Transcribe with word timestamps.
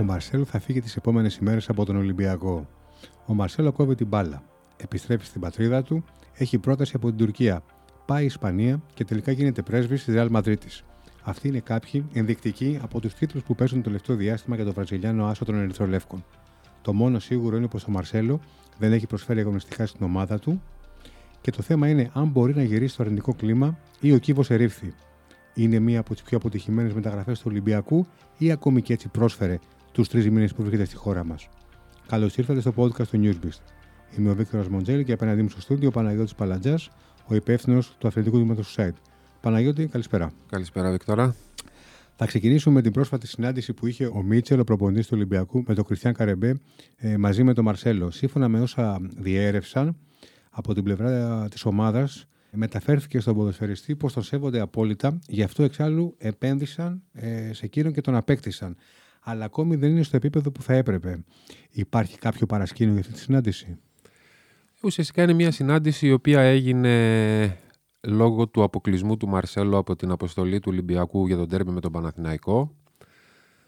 Ο 0.00 0.04
Μαρσέλο 0.04 0.44
θα 0.44 0.60
φύγει 0.60 0.80
τις 0.80 0.96
επόμενες 0.96 1.36
ημέρες 1.36 1.68
από 1.68 1.84
τον 1.84 1.96
Ολυμπιακό. 1.96 2.68
Ο 3.26 3.34
Μαρσέλο 3.34 3.72
κόβει 3.72 3.94
την 3.94 4.06
μπάλα. 4.06 4.42
Επιστρέφει 4.76 5.24
στην 5.26 5.40
πατρίδα 5.40 5.82
του, 5.82 6.04
έχει 6.34 6.58
πρόταση 6.58 6.92
από 6.94 7.08
την 7.08 7.16
Τουρκία. 7.16 7.62
Πάει 8.06 8.22
η 8.22 8.26
Ισπανία 8.26 8.82
και 8.94 9.04
τελικά 9.04 9.32
γίνεται 9.32 9.62
πρέσβης 9.62 10.04
τη 10.04 10.12
Ρεάλ 10.12 10.28
Μαδρίτη. 10.30 10.68
Αυτοί 11.22 11.48
είναι 11.48 11.58
κάποιοι 11.58 12.06
ενδεικτικοί 12.12 12.78
από 12.82 13.00
τους 13.00 13.14
τίτλους 13.14 13.42
που 13.42 13.54
παίζουν 13.54 13.78
το 13.78 13.84
τελευταίο 13.84 14.16
διάστημα 14.16 14.56
για 14.56 14.64
τον 14.64 14.74
Βραζιλιάνο 14.74 15.26
άσο 15.26 15.44
των 15.44 15.54
Ερυθρολεύκων. 15.54 16.24
Το 16.82 16.92
μόνο 16.92 17.18
σίγουρο 17.18 17.56
είναι 17.56 17.68
πως 17.68 17.84
ο 17.84 17.90
Μαρσέλο 17.90 18.40
δεν 18.78 18.92
έχει 18.92 19.06
προσφέρει 19.06 19.40
αγωνιστικά 19.40 19.86
στην 19.86 20.04
ομάδα 20.04 20.38
του 20.38 20.62
και 21.40 21.50
το 21.50 21.62
θέμα 21.62 21.88
είναι 21.88 22.10
αν 22.12 22.28
μπορεί 22.28 22.54
να 22.54 22.62
γυρίσει 22.62 22.96
το 22.96 23.02
αρνητικό 23.02 23.34
κλίμα 23.34 23.78
ή 24.00 24.12
ο 24.12 24.18
κύβο 24.18 24.42
ερήφθη. 24.48 24.94
Είναι 25.54 25.78
μία 25.78 26.00
από 26.00 26.12
τις 26.12 26.22
πιο 26.22 26.36
αποτυχημένες 26.36 26.92
μεταγραφές 26.92 27.38
του 27.38 27.46
Ολυμπιακού 27.48 28.06
ή 28.38 28.50
ακόμη 28.50 28.82
και 28.82 28.92
έτσι 28.92 29.08
πρόσφερε 29.08 29.58
τους 29.98 30.08
τρεις 30.08 30.30
μήνες 30.30 30.54
που 30.54 30.62
βρίσκεται 30.62 30.84
στη 30.84 30.96
χώρα 30.96 31.24
μας. 31.24 31.48
Καλώς 32.08 32.36
ήρθατε 32.36 32.60
στο 32.60 32.72
podcast 32.76 33.06
του 33.06 33.20
Newsbeast. 33.22 33.60
Είμαι 34.18 34.30
ο 34.30 34.34
Βίκτορας 34.34 34.68
Μοντζέλη 34.68 35.04
και 35.04 35.12
απέναντί 35.12 35.42
μου 35.42 35.48
στο 35.48 35.60
στούντιο 35.60 35.88
ο 35.88 35.90
Παναγιώτης 35.90 36.34
Παλατζάς, 36.34 36.90
ο 37.26 37.34
υπεύθυνος 37.34 37.96
του 37.98 38.06
Αθλητικού 38.06 38.38
Δήματο 38.38 38.60
του 38.60 38.72
site. 38.76 38.94
Παναγιώτη, 39.40 39.86
καλησπέρα. 39.86 40.32
Καλησπέρα, 40.50 40.90
Βίκτορα. 40.90 41.34
Θα 42.16 42.26
ξεκινήσουμε 42.26 42.74
με 42.74 42.82
την 42.82 42.92
πρόσφατη 42.92 43.26
συνάντηση 43.26 43.72
που 43.72 43.86
είχε 43.86 44.06
ο 44.06 44.22
Μίτσελ, 44.22 44.60
ο 44.60 44.64
προπονητής 44.64 45.06
του 45.06 45.12
Ολυμπιακού, 45.16 45.64
με 45.66 45.74
τον 45.74 45.84
Κριστιαν 45.84 46.14
Καρεμπέ 46.14 46.60
ε, 46.96 47.16
μαζί 47.16 47.42
με 47.42 47.54
τον 47.54 47.64
Μαρσέλο. 47.64 48.10
Σύμφωνα 48.10 48.48
με 48.48 48.60
όσα 48.60 48.98
διέρευσαν 49.16 49.96
από 50.50 50.74
την 50.74 50.82
πλευρά 50.82 51.46
της 51.48 51.64
ομάδας, 51.64 52.26
μεταφέρθηκε 52.52 53.20
στον 53.20 53.34
ποδοσφαιριστή 53.34 53.96
πως 53.96 54.12
τον 54.12 54.22
σέβονται 54.22 54.60
απόλυτα, 54.60 55.18
γι' 55.26 55.42
αυτό 55.42 55.62
εξάλλου 55.62 56.14
επένδυσαν 56.18 57.02
ε, 57.12 57.52
σε 57.52 57.64
εκείνον 57.64 57.92
και 57.92 58.00
τον 58.00 58.14
απέκτησαν. 58.14 58.76
Αλλά 59.30 59.44
ακόμη 59.44 59.76
δεν 59.76 59.90
είναι 59.90 60.02
στο 60.02 60.16
επίπεδο 60.16 60.50
που 60.50 60.62
θα 60.62 60.74
έπρεπε. 60.74 61.24
Υπάρχει 61.70 62.18
κάποιο 62.18 62.46
παρασκήνιο 62.46 62.92
για 62.92 63.00
αυτή 63.00 63.12
τη 63.12 63.18
συνάντηση; 63.18 63.78
Ουσιαστικά 64.82 65.22
είναι 65.22 65.32
μια 65.32 65.50
συνάντηση 65.50 66.06
η 66.06 66.12
οποία 66.12 66.40
έγινε 66.40 67.58
λόγω 68.00 68.48
του 68.48 68.62
αποκλεισμού 68.62 69.16
του 69.16 69.28
Μαρσέλο 69.28 69.78
από 69.78 69.96
την 69.96 70.10
αποστολή 70.10 70.58
του 70.58 70.68
Ολυμπιακού 70.70 71.26
για 71.26 71.36
τον 71.36 71.48
τέρμι 71.48 71.72
με 71.72 71.80
τον 71.80 71.92
Παναθηναϊκό. 71.92 72.76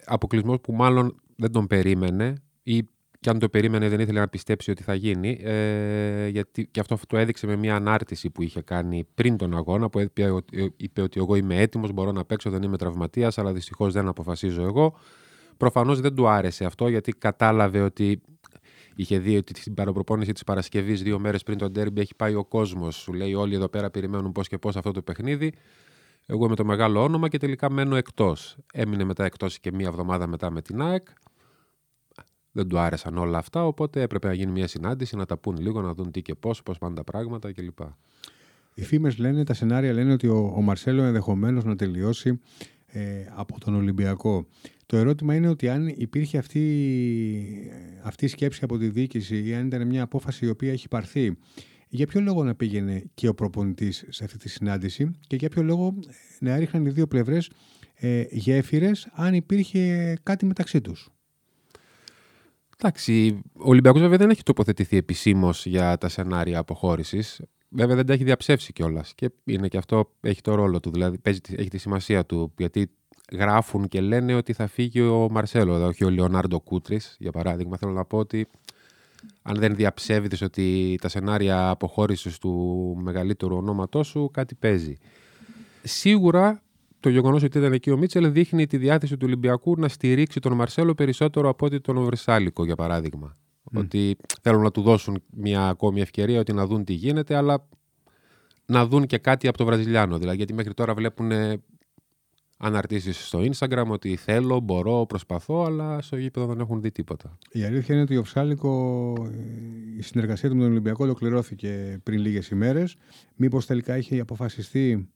Αποκλεισμός 0.04 0.60
που 0.60 0.72
μάλλον 0.72 1.20
δεν 1.36 1.52
τον 1.52 1.66
περίμενε 1.66 2.34
ή 2.62 2.88
και 3.20 3.30
αν 3.30 3.38
το 3.38 3.48
περίμενε 3.48 3.88
δεν 3.88 4.00
ήθελε 4.00 4.20
να 4.20 4.28
πιστέψει 4.28 4.70
ότι 4.70 4.82
θα 4.82 4.94
γίνει. 4.94 5.40
Ε, 5.42 6.28
γιατί 6.28 6.66
και 6.66 6.80
αυτό 6.80 6.98
το 7.08 7.16
έδειξε 7.16 7.46
με 7.46 7.56
μια 7.56 7.74
ανάρτηση 7.74 8.30
που 8.30 8.42
είχε 8.42 8.60
κάνει 8.60 9.06
πριν 9.14 9.36
τον 9.36 9.56
αγώνα, 9.56 9.90
που 9.90 10.00
είπε, 10.00 10.42
είπε 10.76 11.02
ότι 11.02 11.20
εγώ 11.20 11.34
είμαι 11.34 11.60
έτοιμος, 11.60 11.92
μπορώ 11.92 12.12
να 12.12 12.24
παίξω, 12.24 12.50
δεν 12.50 12.62
είμαι 12.62 12.76
τραυματίας, 12.76 13.38
αλλά 13.38 13.52
δυστυχώς 13.52 13.92
δεν 13.92 14.08
αποφασίζω 14.08 14.62
εγώ. 14.62 14.94
Προφανώς 15.60 16.00
δεν 16.00 16.14
του 16.14 16.28
άρεσε 16.28 16.64
αυτό, 16.64 16.88
γιατί 16.88 17.12
κατάλαβε 17.12 17.80
ότι 17.80 18.22
είχε 18.94 19.18
δει 19.18 19.36
ότι 19.36 19.60
στην 19.60 19.74
παροπροπόνηση 19.74 20.32
της 20.32 20.44
Παρασκευής, 20.44 21.02
δύο 21.02 21.18
μέρες 21.18 21.42
πριν 21.42 21.58
τον 21.58 21.72
τέρμπι, 21.72 22.00
έχει 22.00 22.14
πάει 22.14 22.34
ο 22.34 22.44
κόσμος. 22.44 22.96
Σου 22.96 23.12
λέει: 23.12 23.34
Όλοι 23.34 23.54
εδώ 23.54 23.68
πέρα 23.68 23.90
περιμένουν 23.90 24.32
πώς 24.32 24.48
και 24.48 24.58
πώς 24.58 24.76
αυτό 24.76 24.90
το 24.92 25.02
παιχνίδι. 25.02 25.52
Εγώ 26.26 26.44
είμαι 26.44 26.54
το 26.54 26.64
μεγάλο 26.64 27.02
όνομα 27.02 27.28
και 27.28 27.38
τελικά 27.38 27.70
μένω 27.70 27.96
εκτός. 27.96 28.56
Έμεινε 28.72 29.04
μετά 29.04 29.24
εκτός 29.24 29.58
και 29.58 29.72
μία 29.72 29.86
εβδομάδα 29.86 30.26
μετά 30.26 30.50
με 30.50 30.62
την 30.62 30.82
ΑΕΚ. 30.82 31.06
Δεν 32.52 32.68
του 32.68 32.78
άρεσαν 32.78 33.18
όλα 33.18 33.38
αυτά, 33.38 33.66
οπότε 33.66 34.02
έπρεπε 34.02 34.26
να 34.26 34.34
γίνει 34.34 34.52
μια 34.52 34.66
συνάντηση, 34.66 35.16
να 35.16 35.26
τα 35.26 35.38
πούν 35.38 35.56
λίγο, 35.56 35.80
να 35.80 35.94
δουν 35.94 36.10
τι 36.10 36.22
και 36.22 36.34
πώς, 36.34 36.62
πώς 36.62 36.78
πάνε 36.78 36.94
τα 36.94 37.04
πράγματα 37.04 37.52
κλπ. 37.52 37.78
Οι 38.74 38.82
φήμες 38.82 39.18
λένε, 39.18 39.44
τα 39.44 39.54
σενάρια 39.54 39.92
λένε 39.92 40.12
ότι 40.12 40.28
ο, 40.28 40.52
ο 40.56 40.60
Μαρσέλο 40.60 41.02
ενδεχομένως 41.02 41.64
να 41.64 41.76
τελειώσει 41.76 42.40
ε, 42.86 43.26
από 43.34 43.60
τον 43.60 43.74
Ολυμπιακό. 43.74 44.46
Το 44.90 44.96
ερώτημα 44.96 45.34
είναι 45.34 45.48
ότι 45.48 45.68
αν 45.68 45.88
υπήρχε 45.88 46.38
αυτή, 46.38 46.62
αυτή 48.02 48.24
η 48.24 48.28
σκέψη 48.28 48.60
από 48.62 48.78
τη 48.78 48.88
διοίκηση 48.88 49.44
ή 49.44 49.54
αν 49.54 49.66
ήταν 49.66 49.86
μια 49.86 50.02
απόφαση 50.02 50.46
η 50.46 50.48
οποία 50.48 50.72
έχει 50.72 50.88
πάρθει, 50.88 51.36
για 51.88 52.06
ποιο 52.06 52.20
λόγο 52.20 52.44
να 52.44 52.54
πήγαινε 52.54 53.04
και 53.14 53.28
ο 53.28 53.34
προπονητής 53.34 54.04
σε 54.08 54.24
αυτή 54.24 54.38
τη 54.38 54.48
συνάντηση 54.48 55.10
και 55.26 55.36
για 55.36 55.48
ποιο 55.48 55.62
λόγο 55.62 55.98
να 56.40 56.50
έριχναν 56.50 56.86
οι 56.86 56.90
δύο 56.90 57.06
πλευρές 57.06 57.50
ε, 57.94 58.24
γέφυρες 58.30 59.08
αν 59.12 59.34
υπήρχε 59.34 60.14
κάτι 60.22 60.46
μεταξύ 60.46 60.80
τους; 60.80 61.10
Εντάξει, 62.78 63.40
ο 63.52 63.68
Ολυμπιακός 63.68 64.00
βέβαια 64.00 64.18
δεν 64.18 64.30
έχει 64.30 64.42
τοποθετηθεί 64.42 64.96
επισήμως 64.96 65.66
για 65.66 65.98
τα 65.98 66.08
σενάρια 66.08 66.58
αποχώρησης. 66.58 67.40
Βέβαια 67.68 67.96
δεν 67.96 68.06
τα 68.06 68.12
έχει 68.12 68.24
διαψεύσει 68.24 68.72
κιόλας. 68.72 69.14
Και 69.14 69.30
είναι 69.44 69.68
και 69.68 69.76
αυτό 69.76 70.12
έχει 70.20 70.40
το 70.40 70.54
ρόλο 70.54 70.80
του. 70.80 70.90
Δηλαδή 70.90 71.18
παίζει, 71.18 71.40
έχει 71.56 71.68
τη 71.68 71.78
σημασία 71.78 72.26
του. 72.26 72.52
Γιατί 72.58 72.90
γράφουν 73.32 73.88
και 73.88 74.00
λένε 74.00 74.34
ότι 74.34 74.52
θα 74.52 74.66
φύγει 74.66 75.00
ο 75.00 75.28
Μαρσέλο, 75.30 75.74
δηλαδή 75.74 75.90
όχι 75.90 76.04
ο 76.04 76.10
Λεωνάρντο 76.10 76.60
Κούτρης, 76.60 77.16
για 77.18 77.30
παράδειγμα. 77.30 77.76
Θέλω 77.76 77.92
να 77.92 78.04
πω 78.04 78.18
ότι 78.18 78.46
αν 79.42 79.56
δεν 79.56 79.74
διαψεύδεις 79.74 80.42
ότι 80.42 80.98
τα 81.00 81.08
σενάρια 81.08 81.68
αποχώρησης 81.68 82.38
του 82.38 82.96
μεγαλύτερου 83.02 83.56
ονόματός 83.56 84.06
σου, 84.06 84.30
κάτι 84.32 84.54
παίζει. 84.54 84.96
Σίγουρα 85.82 86.62
το 87.00 87.08
γεγονός 87.08 87.42
ότι 87.42 87.58
ήταν 87.58 87.72
εκεί 87.72 87.90
ο 87.90 87.96
Μίτσελ 87.96 88.32
δείχνει 88.32 88.66
τη 88.66 88.76
διάθεση 88.76 89.16
του 89.16 89.26
Ολυμπιακού 89.26 89.74
να 89.78 89.88
στηρίξει 89.88 90.40
τον 90.40 90.52
Μαρσέλο 90.52 90.94
περισσότερο 90.94 91.48
από 91.48 91.66
ότι 91.66 91.80
τον 91.80 92.04
Βρυσάλικο, 92.04 92.64
για 92.64 92.76
παράδειγμα. 92.76 93.36
Ότι 93.74 94.16
θέλουν 94.42 94.62
να 94.62 94.70
του 94.70 94.82
δώσουν 94.82 95.22
μια 95.30 95.68
ακόμη 95.68 96.00
ευκαιρία, 96.00 96.40
ότι 96.40 96.52
να 96.52 96.66
δουν 96.66 96.84
τι 96.84 96.92
γίνεται, 96.92 97.36
αλλά 97.36 97.66
να 98.66 98.86
δουν 98.86 99.06
και 99.06 99.18
κάτι 99.18 99.48
από 99.48 99.58
το 99.58 99.64
Βραζιλιάνο. 99.64 100.18
Δηλαδή, 100.18 100.36
γιατί 100.36 100.54
μέχρι 100.54 100.74
τώρα 100.74 100.94
βλέπουν 100.94 101.30
αναρτήσεις 102.62 103.26
στο 103.26 103.40
Instagram 103.40 103.84
ότι 103.86 104.16
θέλω, 104.16 104.60
μπορώ, 104.60 105.06
προσπαθώ, 105.06 105.64
αλλά 105.64 106.00
στο 106.00 106.16
γήπεδο 106.16 106.46
δεν 106.46 106.60
έχουν 106.60 106.80
δει 106.80 106.90
τίποτα. 106.90 107.38
Η 107.52 107.64
αλήθεια 107.64 107.94
είναι 107.94 108.02
ότι 108.02 108.16
ο 108.16 108.22
Ψάλικο, 108.22 109.14
η 109.98 110.02
συνεργασία 110.02 110.48
του 110.48 110.56
με 110.56 110.62
τον 110.62 110.70
Ολυμπιακό 110.70 111.04
ολοκληρώθηκε 111.04 112.00
πριν 112.02 112.20
λίγες 112.20 112.48
ημέρες. 112.48 112.96
Μήπως 113.36 113.66
τελικά 113.66 113.96
είχε 113.96 114.20
αποφασιστεί 114.20 115.08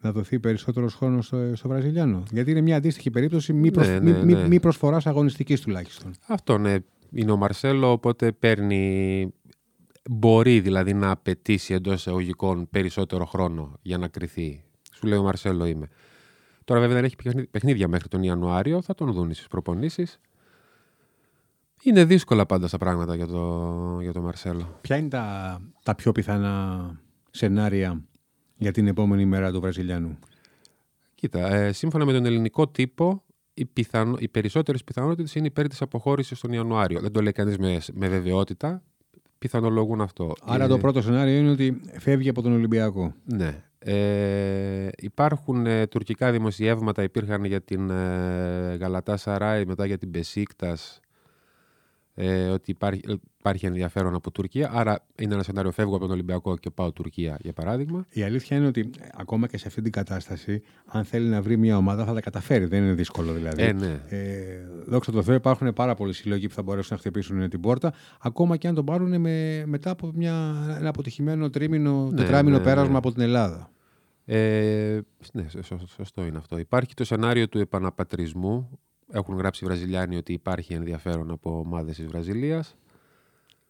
να 0.00 0.12
δοθεί 0.12 0.40
περισσότερος 0.40 0.94
χρόνος 0.94 1.26
στο, 1.26 1.56
στο 1.56 1.68
Βραζιλιάνο; 1.68 2.22
Γιατί 2.30 2.50
είναι 2.50 2.60
μια 2.60 2.76
αντίστοιχη 2.76 3.10
περίπτωση 3.10 3.52
μη, 3.52 3.70
προσ... 3.70 3.88
ναι, 3.88 3.98
ναι, 3.98 4.12
ναι. 4.12 4.48
μη, 4.48 4.60
προσφορά 4.60 5.00
αγωνιστικής 5.04 5.60
τουλάχιστον. 5.60 6.14
Αυτό 6.26 6.58
ναι. 6.58 6.76
Είναι 7.10 7.30
ο 7.30 7.36
Μαρσέλο, 7.36 7.92
οπότε 7.92 8.32
παίρνει. 8.32 9.32
Μπορεί 10.10 10.60
δηλαδή 10.60 10.94
να 10.94 11.10
απαιτήσει 11.10 11.74
εντός 11.74 11.94
εισαγωγικών 11.94 12.68
περισσότερο 12.70 13.24
χρόνο 13.24 13.78
για 13.82 13.98
να 13.98 14.08
κρυθεί. 14.08 14.64
Σου 14.92 15.06
λέει 15.06 15.18
ο 15.18 15.22
Μαρσέλο 15.22 15.66
είμαι. 15.66 15.88
Τώρα 16.64 16.80
βέβαια 16.80 16.94
δεν 16.94 17.04
έχει 17.04 17.46
παιχνίδια 17.50 17.88
μέχρι 17.88 18.08
τον 18.08 18.22
Ιανουάριο, 18.22 18.82
θα 18.82 18.94
τον 18.94 19.12
δουν 19.12 19.34
στι 19.34 19.46
προπονήσεις. 19.50 20.20
Είναι 21.82 22.04
δύσκολα 22.04 22.46
πάντα 22.46 22.68
τα 22.68 22.78
πράγματα 22.78 23.14
για 23.14 23.26
το, 23.26 23.98
για 24.00 24.12
το 24.12 24.20
Μαρσέλο. 24.20 24.78
Ποια 24.80 24.96
είναι 24.96 25.08
τα, 25.08 25.60
τα 25.82 25.94
πιο 25.94 26.12
πιθανά 26.12 27.00
σενάρια 27.30 28.02
για 28.56 28.72
την 28.72 28.86
επόμενη 28.86 29.24
μέρα 29.24 29.52
του 29.52 29.60
Βραζιλιάνου; 29.60 30.18
Κοίτα, 31.14 31.54
ε, 31.54 31.72
σύμφωνα 31.72 32.04
με 32.04 32.12
τον 32.12 32.24
ελληνικό 32.24 32.68
τύπο, 32.68 33.22
οι, 33.54 33.66
πιθανο, 33.66 34.16
οι 34.18 34.28
περισσότερες 34.28 34.84
πιθανότητες 34.84 35.34
είναι 35.34 35.46
υπέρ 35.46 35.68
της 35.68 35.82
αποχώρησης 35.82 36.40
τον 36.40 36.52
Ιανουάριο. 36.52 37.00
Δεν 37.00 37.12
το 37.12 37.20
λέει 37.22 37.32
κανείς 37.32 37.58
με, 37.58 37.80
με 37.92 38.08
βεβαιότητα. 38.08 38.82
Πιθανολογούν 39.38 40.00
αυτό. 40.00 40.32
Άρα 40.44 40.68
το 40.68 40.78
πρώτο 40.78 41.02
σενάριο 41.02 41.38
είναι 41.38 41.50
ότι 41.50 41.80
φεύγει 41.98 42.28
από 42.28 42.42
τον 42.42 42.52
Ολυμπιακό. 42.52 43.14
Ναι. 43.24 43.64
Ε, 43.84 44.88
υπάρχουν 44.96 45.66
ε, 45.66 45.86
τουρκικά 45.86 46.30
δημοσιεύματα, 46.30 47.02
υπήρχαν 47.02 47.44
για 47.44 47.60
την 47.60 47.90
ε, 47.90 48.76
Γαλατά 48.80 49.16
Σαράι, 49.16 49.64
μετά 49.64 49.86
για 49.86 49.98
την 49.98 50.10
Πεσίκτας, 50.10 51.00
ε, 52.22 52.48
ότι 52.48 52.70
υπάρχει, 52.70 53.02
υπάρχει 53.38 53.66
ενδιαφέρον 53.66 54.14
από 54.14 54.30
Τουρκία. 54.30 54.70
Άρα 54.72 55.06
είναι 55.18 55.34
ένα 55.34 55.42
σενάριο 55.42 55.70
φεύγω 55.70 55.94
από 55.94 56.04
τον 56.04 56.12
Ολυμπιακό 56.12 56.56
και 56.56 56.70
πάω 56.70 56.92
Τουρκία, 56.92 57.36
για 57.40 57.52
παράδειγμα. 57.52 58.06
Η 58.10 58.22
αλήθεια 58.22 58.56
είναι 58.56 58.66
ότι 58.66 58.90
ε, 59.00 59.06
ακόμα 59.16 59.46
και 59.46 59.58
σε 59.58 59.68
αυτή 59.68 59.82
την 59.82 59.92
κατάσταση, 59.92 60.62
αν 60.86 61.04
θέλει 61.04 61.28
να 61.28 61.42
βρει 61.42 61.56
μια 61.56 61.76
ομάδα, 61.76 62.04
θα 62.04 62.14
τα 62.14 62.20
καταφέρει. 62.20 62.64
Δεν 62.64 62.82
είναι 62.82 62.92
δύσκολο 62.92 63.32
δηλαδή. 63.32 63.62
Ε, 63.62 63.72
ναι. 63.72 64.00
ε, 64.08 64.20
δόξα 64.86 65.12
τω 65.12 65.22
Θεώ, 65.22 65.34
υπάρχουν 65.34 65.72
πάρα 65.72 65.94
πολλοί 65.94 66.12
συλλογοί 66.12 66.48
που 66.48 66.54
θα 66.54 66.62
μπορέσουν 66.62 66.94
να 66.94 66.98
χτυπήσουν 66.98 67.48
την 67.48 67.60
πόρτα, 67.60 67.92
ακόμα 68.20 68.56
και 68.56 68.68
αν 68.68 68.74
τον 68.74 68.84
πάρουν 68.84 69.20
με, 69.20 69.64
μετά 69.66 69.90
από 69.90 70.10
μια, 70.14 70.54
ένα 70.78 70.88
αποτυχημένο 70.88 71.50
τρίμηνο, 71.50 72.08
ναι, 72.10 72.16
τετράμινο 72.16 72.56
ναι, 72.56 72.64
πέρασμα 72.64 72.92
ναι. 72.92 72.98
από 72.98 73.12
την 73.12 73.22
Ελλάδα. 73.22 73.70
Ε, 74.24 75.00
ναι, 75.32 75.46
σωστό 75.96 76.24
είναι 76.24 76.38
αυτό. 76.38 76.58
Υπάρχει 76.58 76.94
το 76.94 77.04
σενάριο 77.04 77.48
του 77.48 77.58
επαναπατρισμού. 77.58 78.78
Έχουν 79.12 79.36
γράψει 79.36 79.64
οι 79.64 79.66
Βραζιλιάνοι 79.66 80.16
ότι 80.16 80.32
υπάρχει 80.32 80.74
ενδιαφέρον 80.74 81.30
από 81.30 81.58
ομάδες 81.58 81.96
της 81.96 82.06
Βραζιλίας. 82.06 82.76